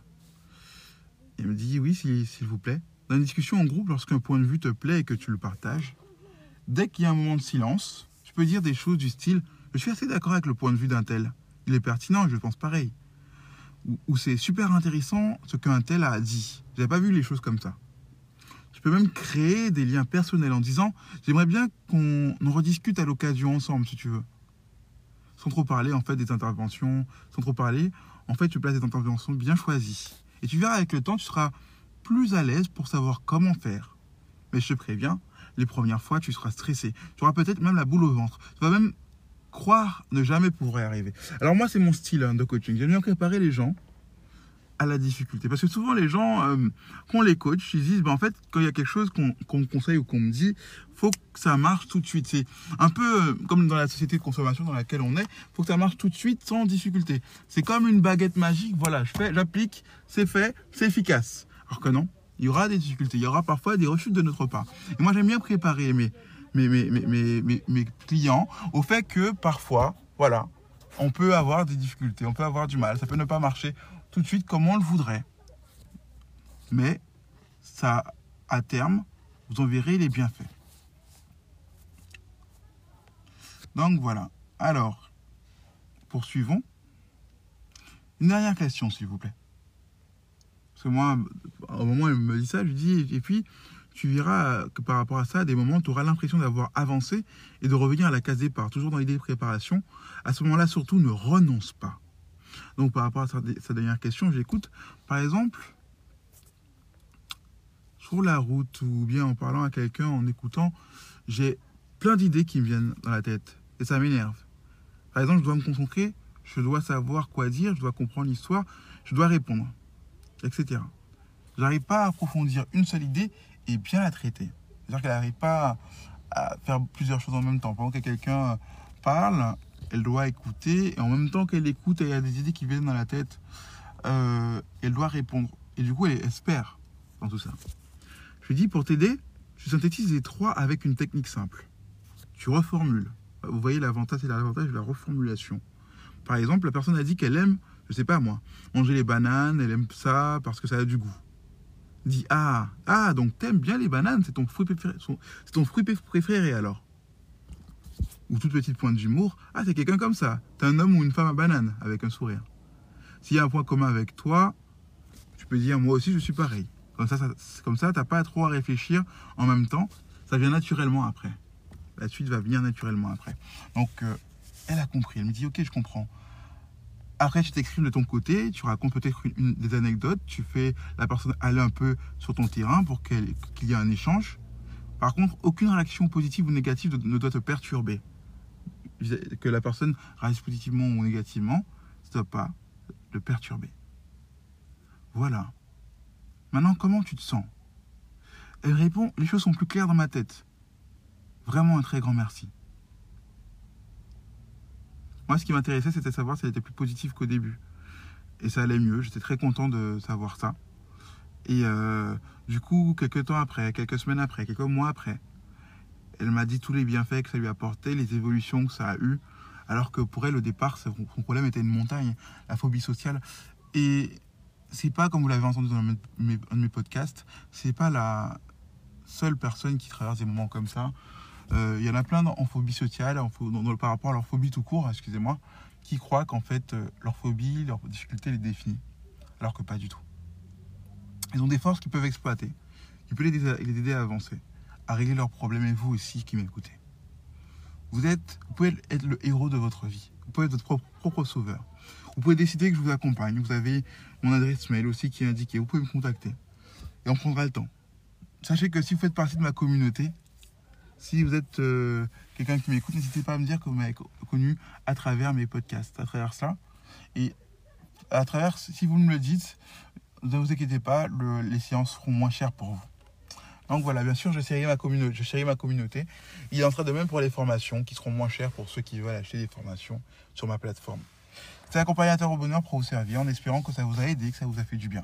Il 1.38 1.48
me 1.48 1.54
dit 1.54 1.80
oui, 1.80 1.94
s'il 1.94 2.48
vous 2.48 2.58
plaît. 2.58 2.82
Dans 3.10 3.16
une 3.16 3.24
discussion 3.24 3.60
en 3.60 3.66
groupe, 3.66 3.90
lorsqu'un 3.90 4.20
point 4.20 4.40
de 4.40 4.46
vue 4.46 4.60
te 4.60 4.70
plaît 4.70 5.00
et 5.00 5.04
que 5.04 5.14
tu 5.14 5.30
le 5.30 5.38
partages, 5.38 5.96
dès 6.68 6.88
qu'il 6.88 7.04
y 7.04 7.06
a 7.06 7.12
un 7.12 7.16
moment 7.16 7.36
de 7.36 7.42
silence, 7.42 8.10
tu 8.24 8.34
peux 8.34 8.46
dire 8.46 8.62
des 8.62 8.74
choses 8.74 8.98
du 8.98 9.10
style 9.10 9.42
Je 9.74 9.80
suis 9.80 9.92
assez 9.92 10.08
d'accord 10.08 10.32
avec 10.32 10.46
le 10.46 10.54
point 10.54 10.72
de 10.72 10.78
vue 10.78 10.88
d'un 10.88 11.04
tel. 11.04 11.34
Il 11.68 11.74
est 11.74 11.80
pertinent, 11.80 12.28
je 12.30 12.38
pense 12.38 12.56
pareil. 12.56 12.94
Ou, 14.08 14.16
c'est 14.16 14.38
super 14.38 14.72
intéressant 14.72 15.38
ce 15.46 15.58
qu'un 15.58 15.82
tel 15.82 16.04
a 16.04 16.20
dit. 16.22 16.64
J'avais 16.78 16.88
pas 16.88 17.00
vu 17.00 17.12
les 17.12 17.24
choses 17.24 17.42
comme 17.42 17.60
ça 17.60 17.78
peux 18.84 18.92
même 18.92 19.10
créer 19.10 19.72
des 19.72 19.86
liens 19.86 20.06
personnels 20.06 20.52
en 20.52 20.60
disant 20.60 20.94
j'aimerais 21.26 21.46
bien 21.46 21.68
qu'on 21.90 22.36
rediscute 22.46 23.00
à 23.00 23.06
l'occasion 23.06 23.56
ensemble, 23.56 23.88
si 23.88 23.96
tu 23.96 24.10
veux. 24.10 24.24
Sans 25.38 25.50
trop 25.50 25.64
parler 25.64 25.94
en 25.94 26.02
fait 26.02 26.16
des 26.16 26.32
interventions, 26.32 27.06
sans 27.34 27.42
trop 27.42 27.54
parler, 27.54 27.92
en 28.28 28.36
fait 28.36 28.48
tu 28.50 28.60
places 28.60 28.76
des 28.76 28.86
interventions 28.86 29.34
bien 29.34 29.56
choisies. 29.56 30.14
Et 30.42 30.48
tu 30.48 30.58
verras 30.58 30.74
avec 30.74 30.94
le 30.94 31.02
temps, 31.02 31.18
tu 31.18 31.26
seras 31.26 31.52
plus 32.04 32.36
à 32.36 32.44
l'aise 32.44 32.68
pour 32.68 32.88
savoir 32.88 33.22
comment 33.26 33.54
faire. 33.54 33.96
Mais 34.52 34.60
je 34.60 34.68
te 34.68 34.74
préviens, 34.74 35.20
les 35.58 35.66
premières 35.66 36.02
fois, 36.02 36.20
tu 36.20 36.32
seras 36.32 36.52
stressé. 36.52 36.94
Tu 37.16 37.24
auras 37.24 37.34
peut-être 37.34 37.62
même 37.62 37.76
la 37.76 37.86
boule 37.86 38.04
au 38.04 38.14
ventre. 38.14 38.40
Tu 38.60 38.66
vas 38.66 38.70
même 38.70 38.94
croire 39.52 40.06
ne 40.12 40.24
jamais 40.24 40.52
pouvoir 40.52 40.84
y 40.84 40.86
arriver. 40.86 41.14
Alors 41.40 41.56
moi, 41.56 41.68
c'est 41.68 41.80
mon 41.80 41.94
style 41.94 42.24
hein, 42.24 42.36
de 42.36 42.44
coaching. 42.44 42.76
J'aime 42.78 42.90
bien 42.90 43.02
préparer 43.02 43.40
les 43.40 43.52
gens 43.52 43.76
à 44.80 44.86
la 44.86 44.98
difficulté. 44.98 45.50
Parce 45.50 45.62
que 45.62 45.68
souvent, 45.68 45.94
les 45.94 46.10
gens, 46.10 46.44
euh, 46.44 46.58
quand 47.12 47.20
on 47.20 47.22
les 47.22 47.36
coach, 47.36 47.74
ils 47.74 47.84
disent, 47.84 48.02
ben, 48.02 48.12
en 48.12 48.18
fait, 48.18 48.34
quand 48.52 48.60
il 48.60 48.66
y 48.66 48.70
a 48.70 48.72
quelque 48.72 48.88
chose 48.88 49.10
qu'on 49.10 49.58
me 49.58 49.66
conseille 49.66 49.98
ou 49.98 50.04
qu'on 50.04 50.20
me 50.20 50.32
dit, 50.32 50.56
faut 50.96 51.12
que 51.12 51.40
ça 51.40 51.58
marche 51.58 51.88
tout 51.88 52.00
de 52.00 52.06
suite. 52.06 52.28
C'est 52.28 52.46
un 52.80 52.90
peu 52.90 53.22
euh, 53.22 53.34
comme 53.48 53.68
dans 53.68 53.76
la 53.76 53.88
société 53.88 54.18
de 54.18 54.22
consommation 54.22 54.64
dans 54.64 54.74
laquelle 54.74 55.02
on 55.02 55.16
est, 55.18 55.26
faut 55.54 55.64
que 55.64 55.68
ça 55.68 55.78
marche 55.78 55.98
tout 55.98 56.10
de 56.10 56.16
suite 56.16 56.42
sans 56.46 56.66
difficulté. 56.66 57.22
C'est 57.48 57.62
comme 57.62 57.88
une 57.88 58.02
baguette 58.02 58.38
magique, 58.38 58.76
voilà, 58.78 59.04
je 59.04 59.12
fais, 59.16 59.34
j'applique, 59.34 59.84
c'est 60.08 60.26
fait, 60.26 60.56
c'est 60.72 60.88
efficace. 60.88 61.48
Alors 61.68 61.80
que 61.80 61.90
non, 61.90 62.08
il 62.40 62.46
y 62.46 62.48
aura 62.48 62.68
des 62.68 62.78
difficultés, 62.78 63.18
il 63.18 63.24
y 63.24 63.28
aura 63.28 63.44
parfois 63.44 63.78
des 63.78 63.88
rechutes 63.88 64.14
de 64.14 64.22
notre 64.22 64.46
part. 64.46 64.66
Et 65.00 65.04
moi, 65.04 65.14
j'aime 65.14 65.28
bien 65.28 65.40
préparer 65.40 65.94
mes, 65.94 66.12
mes, 66.54 66.68
mes, 66.68 66.90
mes, 66.90 67.64
mes 67.68 67.86
clients 68.08 68.48
au 68.74 68.82
fait 68.82 69.04
que 69.04 69.32
parfois, 69.34 69.96
voilà, 70.18 70.48
on 71.00 71.10
peut 71.10 71.36
avoir 71.36 71.66
des 71.66 71.76
difficultés, 71.76 72.26
on 72.26 72.34
peut 72.34 72.44
avoir 72.44 72.68
du 72.68 72.78
mal, 72.78 72.98
ça 72.98 73.08
peut 73.08 73.16
ne 73.16 73.26
pas 73.26 73.40
marcher 73.40 73.76
tout 74.12 74.22
de 74.22 74.28
suite 74.28 74.46
comme 74.46 74.68
on 74.68 74.78
le 74.78 74.84
voudrait. 74.84 75.24
Mais 76.72 77.00
ça, 77.62 78.04
à 78.50 78.62
terme, 78.62 79.04
vous 79.50 79.62
en 79.62 79.68
verrez 79.68 79.98
les 79.98 80.10
bienfaits. 80.10 80.44
Donc 83.76 84.00
voilà. 84.00 84.30
Alors, 84.60 85.12
poursuivons. 86.10 86.62
Une 88.20 88.28
dernière 88.28 88.56
question, 88.56 88.90
s'il 88.90 89.08
vous 89.08 89.18
plaît. 89.18 89.34
Parce 90.74 90.84
que 90.84 90.90
moi, 90.90 91.18
au 91.70 91.86
moment 91.86 92.06
où 92.06 92.08
elle 92.10 92.16
me 92.16 92.40
dit 92.40 92.46
ça, 92.46 92.60
je 92.60 92.70
lui 92.70 92.74
dis, 92.76 93.16
et 93.16 93.20
puis, 93.20 93.46
tu 93.94 94.08
verras 94.08 94.68
que 94.74 94.82
par 94.82 94.98
rapport 94.98 95.20
à 95.20 95.26
ça, 95.26 95.40
à 95.40 95.46
des 95.46 95.56
moments, 95.56 95.82
tu 95.82 95.90
auras 95.92 96.04
l'impression 96.04 96.38
d'avoir 96.38 96.72
avancé 96.76 97.24
et 97.62 97.68
de 97.68 97.76
revenir 97.76 98.08
à 98.08 98.12
la 98.12 98.22
case 98.22 98.38
départ, 98.38 98.70
toujours 98.70 98.92
dans 98.92 98.98
l'idée 98.98 99.14
de 99.14 99.20
préparation. 99.20 99.84
À 100.26 100.34
ce 100.34 100.44
moment-là, 100.44 100.68
surtout, 100.68 101.00
ne 101.00 101.10
renonce 101.10 101.74
pas. 101.74 102.00
Donc 102.78 102.92
par 102.92 103.04
rapport 103.04 103.24
à 103.24 103.28
sa, 103.28 103.74
dernière 103.74 104.00
question, 104.00 104.32
j'écoute, 104.32 104.70
par 105.08 105.20
exemple, 105.20 105.60
sur 108.00 108.22
la 108.22 108.38
route 108.38 108.82
ou 108.82 109.06
bien 109.06 109.26
en 109.26 109.36
parlant 109.36 109.64
à 109.64 109.70
quelqu'un, 109.70 110.08
en 110.08 110.28
écoutant, 110.28 110.74
j'ai 111.28 111.58
plein 112.00 112.16
d'idées 112.16 112.46
qui 112.46 112.60
me 112.60 112.66
viennent 112.66 112.96
dans 113.04 113.12
la 113.12 113.22
tête 113.22 113.58
et 113.80 113.86
ça 113.86 114.00
m'énerve. 114.00 114.36
Par 115.14 115.22
exemple, 115.24 115.40
je 115.40 115.46
dois 115.46 115.56
me 115.56 115.62
concentrer, 115.62 116.14
je 116.44 116.60
dois 116.62 116.82
savoir 116.82 117.30
quoi 117.30 117.50
dire, 117.50 117.76
je 117.76 117.80
dois 117.80 117.92
comprendre 117.92 118.28
l'histoire, 118.28 118.66
je 119.06 119.16
dois 119.16 119.28
répondre, 119.28 119.68
etc. 120.44 120.82
J'arrive 121.58 121.82
pas 121.82 122.04
à 122.04 122.08
approfondir 122.08 122.66
une 122.74 122.86
seule 122.86 123.04
idée 123.04 123.32
et 123.68 123.78
bien 123.78 124.02
la 124.02 124.12
traiter. 124.12 124.50
C'est-à-dire 124.86 125.02
qu'elle 125.02 125.12
n'arrive 125.12 125.34
pas 125.34 125.78
à 126.32 126.58
faire 126.66 126.80
plusieurs 126.94 127.20
choses 127.20 127.36
en 127.36 127.42
même 127.42 127.60
temps. 127.60 127.74
Pendant 127.76 127.92
que 127.92 128.00
quelqu'un 128.00 128.58
parle, 129.02 129.56
elle 129.92 130.04
doit 130.04 130.28
écouter, 130.28 130.96
et 130.98 131.00
en 131.00 131.10
même 131.10 131.30
temps 131.30 131.46
qu'elle 131.46 131.68
écoute, 131.68 132.02
elle 132.02 132.14
a 132.14 132.22
des 132.22 132.40
idées 132.40 132.54
qui 132.54 132.66
viennent 132.66 132.86
dans 132.86 132.94
la 132.94 133.06
tête, 133.06 133.40
euh, 134.06 134.62
elle 134.82 134.94
doit 134.94 135.08
répondre. 135.08 135.50
Et 135.78 135.84
du 135.84 135.94
coup, 135.94 136.08
elle 136.08 136.24
espère 136.26 136.78
dans 137.22 137.28
tout 137.28 137.40
ça. 137.40 137.52
Je 138.42 138.48
lui 138.48 138.56
dis, 138.56 138.68
pour 138.68 138.84
t'aider, 138.84 139.18
je 139.58 139.70
synthétise 139.70 140.12
les 140.12 140.22
trois 140.22 140.52
avec 140.52 140.84
une 140.86 140.96
technique 140.96 141.28
simple. 141.28 141.68
Tu 142.34 142.50
reformules. 142.50 143.12
Vous 143.44 143.62
voyez 143.62 143.80
l'avantage, 143.80 144.22
c'est 144.22 144.28
l'avantage 144.28 144.68
de 144.68 144.74
la 144.74 144.82
reformulation. 144.82 145.62
Par 146.26 146.38
exemple, 146.38 146.68
la 146.68 146.72
personne 146.72 146.98
a 146.98 147.04
dit 147.04 147.16
qu'elle 147.16 147.38
aime, 147.38 147.58
je 147.90 147.94
sais 147.94 148.06
pas 148.06 148.20
moi, 148.20 148.42
manger 148.74 148.94
les 148.94 149.04
bananes, 149.04 149.60
elle 149.62 149.72
aime 149.72 149.88
ça 149.92 150.40
parce 150.44 150.60
que 150.60 150.68
ça 150.68 150.78
a 150.78 150.86
du 150.86 150.98
goût. 150.98 151.14
Dis 152.06 152.26
ah 152.30 152.70
ah 152.86 153.14
donc 153.14 153.38
t'aimes 153.38 153.60
bien 153.60 153.78
les 153.78 153.88
bananes, 153.88 154.24
c'est 154.26 154.34
ton 154.34 154.46
fruit 154.46 154.66
préféré, 154.66 154.96
c'est 155.46 155.52
ton 155.52 155.66
fruit 155.66 155.84
préféré 155.84 156.54
alors. 156.54 156.84
Ou 158.30 158.40
toute 158.40 158.52
petite 158.52 158.78
pointe 158.78 158.96
d'humour, 158.96 159.38
ah 159.54 159.64
c'est 159.66 159.74
quelqu'un 159.74 159.98
comme 159.98 160.14
ça, 160.14 160.42
t'es 160.58 160.66
un 160.66 160.80
homme 160.80 160.96
ou 160.98 161.04
une 161.04 161.12
femme 161.12 161.28
à 161.28 161.34
banane 161.34 161.76
avec 161.82 162.04
un 162.04 162.10
sourire. 162.10 162.42
S'il 163.22 163.38
y 163.38 163.40
a 163.40 163.44
un 163.44 163.50
point 163.50 163.64
commun 163.64 163.88
avec 163.88 164.16
toi, 164.16 164.54
tu 165.38 165.46
peux 165.46 165.58
dire 165.58 165.80
moi 165.80 165.96
aussi 165.96 166.12
je 166.12 166.20
suis 166.20 166.34
pareil. 166.34 166.68
Comme 166.98 167.08
ça, 167.08 167.18
ça 167.18 167.30
comme 167.64 167.78
ça 167.78 167.94
t'as 167.94 168.06
pas 168.06 168.24
trop 168.24 168.46
à 168.46 168.50
réfléchir 168.50 169.04
en 169.38 169.48
même 169.48 169.68
temps, 169.68 169.88
ça 170.26 170.38
vient 170.38 170.50
naturellement 170.50 171.06
après. 171.06 171.32
La 171.98 172.08
suite 172.08 172.28
va 172.28 172.40
venir 172.40 172.62
naturellement 172.62 173.10
après. 173.10 173.36
Donc 173.76 173.90
euh, 174.02 174.16
elle 174.68 174.80
a 174.80 174.86
compris. 174.86 175.20
Elle 175.20 175.28
me 175.28 175.32
dit, 175.32 175.46
ok, 175.46 175.62
je 175.64 175.72
comprends. 175.72 176.08
Après, 177.24 177.42
tu 177.42 177.52
t'exprimes 177.52 177.86
de 177.86 177.90
ton 177.90 178.04
côté, 178.04 178.52
tu 178.52 178.66
racontes 178.66 178.92
peut-être 178.92 179.24
des 179.38 179.76
anecdotes, 179.76 180.20
tu 180.26 180.44
fais 180.44 180.76
la 180.98 181.08
personne 181.08 181.34
aller 181.40 181.62
un 181.62 181.70
peu 181.70 181.96
sur 182.20 182.36
ton 182.36 182.48
terrain 182.48 182.84
pour 182.84 183.02
qu'il 183.02 183.34
y 183.62 183.72
ait 183.72 183.76
un 183.76 183.90
échange. 183.90 184.40
Par 185.00 185.16
contre, 185.16 185.38
aucune 185.42 185.70
réaction 185.70 186.10
positive 186.10 186.48
ou 186.48 186.52
négative 186.52 187.00
ne 187.02 187.18
doit 187.18 187.32
te 187.32 187.38
perturber. 187.38 188.02
Que 189.40 189.48
la 189.48 189.62
personne 189.62 189.96
réagisse 190.18 190.42
positivement 190.42 190.86
ou 190.86 191.04
négativement, 191.06 191.66
ça 192.04 192.10
ne 192.10 192.14
doit 192.16 192.26
pas 192.26 192.52
le 193.14 193.22
perturber. 193.22 193.72
Voilà. 195.14 195.54
Maintenant, 196.52 196.76
comment 196.76 197.04
tu 197.04 197.16
te 197.16 197.22
sens? 197.22 197.46
Elle 198.64 198.74
répond, 198.74 199.14
les 199.18 199.26
choses 199.26 199.44
sont 199.44 199.54
plus 199.54 199.66
claires 199.66 199.88
dans 199.88 199.94
ma 199.94 200.10
tête. 200.10 200.46
Vraiment 201.46 201.78
un 201.78 201.84
très 201.84 202.02
grand 202.02 202.14
merci. 202.14 202.50
Moi, 205.28 205.38
ce 205.38 205.46
qui 205.46 205.54
m'intéressait, 205.54 205.92
c'était 205.92 206.10
de 206.10 206.16
savoir 206.16 206.38
si 206.38 206.46
elle 206.46 206.52
était 206.52 206.62
plus 206.62 206.74
positive 206.74 207.14
qu'au 207.14 207.26
début. 207.26 207.60
Et 208.42 208.50
ça 208.50 208.64
allait 208.64 208.80
mieux. 208.80 209.02
J'étais 209.02 209.20
très 209.20 209.38
content 209.38 209.70
de 209.70 210.00
savoir 210.00 210.38
ça. 210.38 210.56
Et 211.46 211.62
euh, 211.64 212.16
du 212.48 212.60
coup, 212.60 212.96
quelques 212.98 213.26
temps 213.26 213.38
après, 213.38 213.74
quelques 213.74 214.00
semaines 214.00 214.20
après, 214.20 214.46
quelques 214.46 214.60
mois 214.60 214.90
après, 214.90 215.20
elle 216.20 216.32
m'a 216.32 216.46
dit 216.46 216.60
tous 216.60 216.74
les 216.74 216.86
bienfaits 216.86 217.24
que 217.24 217.30
ça 217.30 217.38
lui 217.38 217.48
apportait, 217.48 217.96
les 217.96 218.16
évolutions 218.16 218.66
que 218.66 218.74
ça 218.74 218.90
a 218.90 218.98
eu. 218.98 219.20
Alors 219.68 219.92
que 219.92 220.02
pour 220.02 220.28
elle, 220.28 220.36
au 220.36 220.42
départ, 220.42 220.78
son 220.78 220.94
problème 221.24 221.46
était 221.46 221.62
une 221.62 221.68
montagne, 221.68 222.16
la 222.50 222.58
phobie 222.58 222.82
sociale. 222.82 223.22
Et 223.74 224.12
c'est 224.72 224.90
pas, 224.90 225.10
comme 225.10 225.22
vous 225.22 225.28
l'avez 225.28 225.46
entendu 225.46 225.70
dans 225.70 225.76
un 225.76 225.94
de 225.94 226.56
mes 226.56 226.70
podcasts, 226.70 227.26
c'est 227.52 227.74
pas 227.74 227.90
la 227.90 228.40
seule 229.06 229.38
personne 229.38 229.78
qui 229.78 229.90
traverse 229.90 230.20
des 230.20 230.26
moments 230.26 230.48
comme 230.48 230.68
ça. 230.68 230.92
Euh, 231.54 231.78
il 231.80 231.86
y 231.86 231.90
en 231.90 231.96
a 231.96 232.04
plein 232.04 232.26
en 232.26 232.46
phobie 232.46 232.74
sociale, 232.74 233.20
par 233.80 233.90
rapport 233.90 234.10
à 234.10 234.14
leur 234.14 234.26
phobie 234.26 234.50
tout 234.50 234.64
court, 234.64 234.90
excusez-moi, 234.90 235.40
qui 235.84 235.98
croient 235.98 236.26
qu'en 236.26 236.42
fait 236.42 236.76
leur 237.02 237.16
phobie, 237.16 237.66
leur 237.66 237.80
difficulté 237.80 238.32
les 238.32 238.38
définit, 238.38 238.80
alors 239.40 239.54
que 239.54 239.62
pas 239.62 239.78
du 239.78 239.88
tout. 239.88 240.00
Ils 241.36 241.42
ont 241.42 241.48
des 241.48 241.60
forces 241.60 241.80
qu'ils 241.80 241.92
peuvent 241.92 242.06
exploiter, 242.06 242.52
qui 243.08 243.14
peuvent 243.14 243.28
les 243.28 243.78
aider 243.78 243.94
à 243.94 244.02
avancer, 244.02 244.40
à 244.88 244.96
régler 244.96 245.16
leurs 245.16 245.30
problèmes, 245.30 245.66
et 245.66 245.74
vous 245.74 245.94
aussi 245.94 246.24
qui 246.24 246.36
m'écoutez. 246.36 246.78
Vous, 247.92 248.08
êtes, 248.08 248.40
vous 248.48 248.54
pouvez 248.56 248.76
être 248.90 249.04
le 249.04 249.24
héros 249.26 249.50
de 249.50 249.58
votre 249.58 249.86
vie, 249.86 250.12
vous 250.26 250.32
pouvez 250.32 250.46
être 250.46 250.54
votre 250.54 250.64
propre, 250.64 250.86
propre 251.00 251.24
sauveur. 251.24 251.64
Vous 252.16 252.22
pouvez 252.22 252.36
décider 252.36 252.72
que 252.72 252.78
je 252.78 252.82
vous 252.82 252.92
accompagne, 252.92 253.40
vous 253.40 253.52
avez 253.52 253.84
mon 254.24 254.34
adresse 254.34 254.70
mail 254.72 254.88
aussi 254.88 255.12
qui 255.12 255.24
est 255.24 255.28
indiquée, 255.28 255.60
vous 255.60 255.66
pouvez 255.66 255.84
me 255.84 255.88
contacter, 255.88 256.34
et 257.06 257.10
on 257.10 257.16
prendra 257.16 257.44
le 257.44 257.52
temps. 257.52 257.68
Sachez 258.42 258.70
que 258.70 258.82
si 258.82 258.96
vous 258.96 259.00
faites 259.00 259.14
partie 259.14 259.38
de 259.38 259.42
ma 259.42 259.52
communauté, 259.52 260.12
si 261.04 261.22
vous 261.22 261.36
êtes 261.36 261.60
euh, 261.60 262.08
quelqu'un 262.38 262.58
qui 262.60 262.72
m'écoute, 262.72 262.96
n'hésitez 262.96 263.24
pas 263.24 263.34
à 263.34 263.38
me 263.38 263.46
dire 263.46 263.60
que 263.60 263.66
vous 263.66 263.76
m'avez 263.76 263.94
connu 264.30 264.58
à 264.86 264.96
travers 264.96 265.34
mes 265.34 265.46
podcasts, 265.46 266.00
à 266.00 266.06
travers 266.06 266.34
ça. 266.34 266.56
Et 267.18 267.34
à 268.10 268.24
travers, 268.24 268.58
si 268.58 268.86
vous 268.86 268.98
me 268.98 269.12
le 269.12 269.20
dites, 269.20 269.58
ne 270.22 270.38
vous 270.38 270.54
inquiétez 270.54 270.80
pas, 270.80 271.08
les 271.44 271.60
séances 271.60 271.96
seront 271.96 272.12
moins 272.12 272.30
chères 272.30 272.54
pour 272.54 272.70
vous. 272.70 272.82
Donc 273.68 273.84
voilà, 273.84 274.02
bien 274.02 274.14
sûr, 274.14 274.32
je 274.32 274.40
chéris 274.40 274.66
ma 274.66 274.78
communauté. 274.78 275.44
Ma 275.44 275.56
communauté. 275.56 276.06
Il 276.52 276.64
en 276.64 276.72
sera 276.72 276.86
de 276.86 276.92
même 276.94 277.08
pour 277.08 277.20
les 277.20 277.30
formations 277.30 277.84
qui 277.84 277.96
seront 277.96 278.12
moins 278.12 278.30
chères 278.30 278.52
pour 278.52 278.70
ceux 278.70 278.82
qui 278.82 279.02
veulent 279.02 279.16
acheter 279.16 279.40
des 279.40 279.48
formations 279.48 280.02
sur 280.34 280.48
ma 280.48 280.58
plateforme. 280.58 281.02
C'est 281.70 281.80
accompagnateur 281.80 282.32
au 282.32 282.38
bonheur 282.38 282.64
pour 282.64 282.80
vous 282.80 282.86
servir 282.86 283.20
en 283.20 283.28
espérant 283.28 283.62
que 283.62 283.74
ça 283.74 283.84
vous 283.84 284.00
a 284.00 284.08
aidé, 284.08 284.32
que 284.32 284.38
ça 284.38 284.46
vous 284.46 284.58
a 284.58 284.64
fait 284.64 284.78
du 284.78 284.88
bien. 284.88 285.04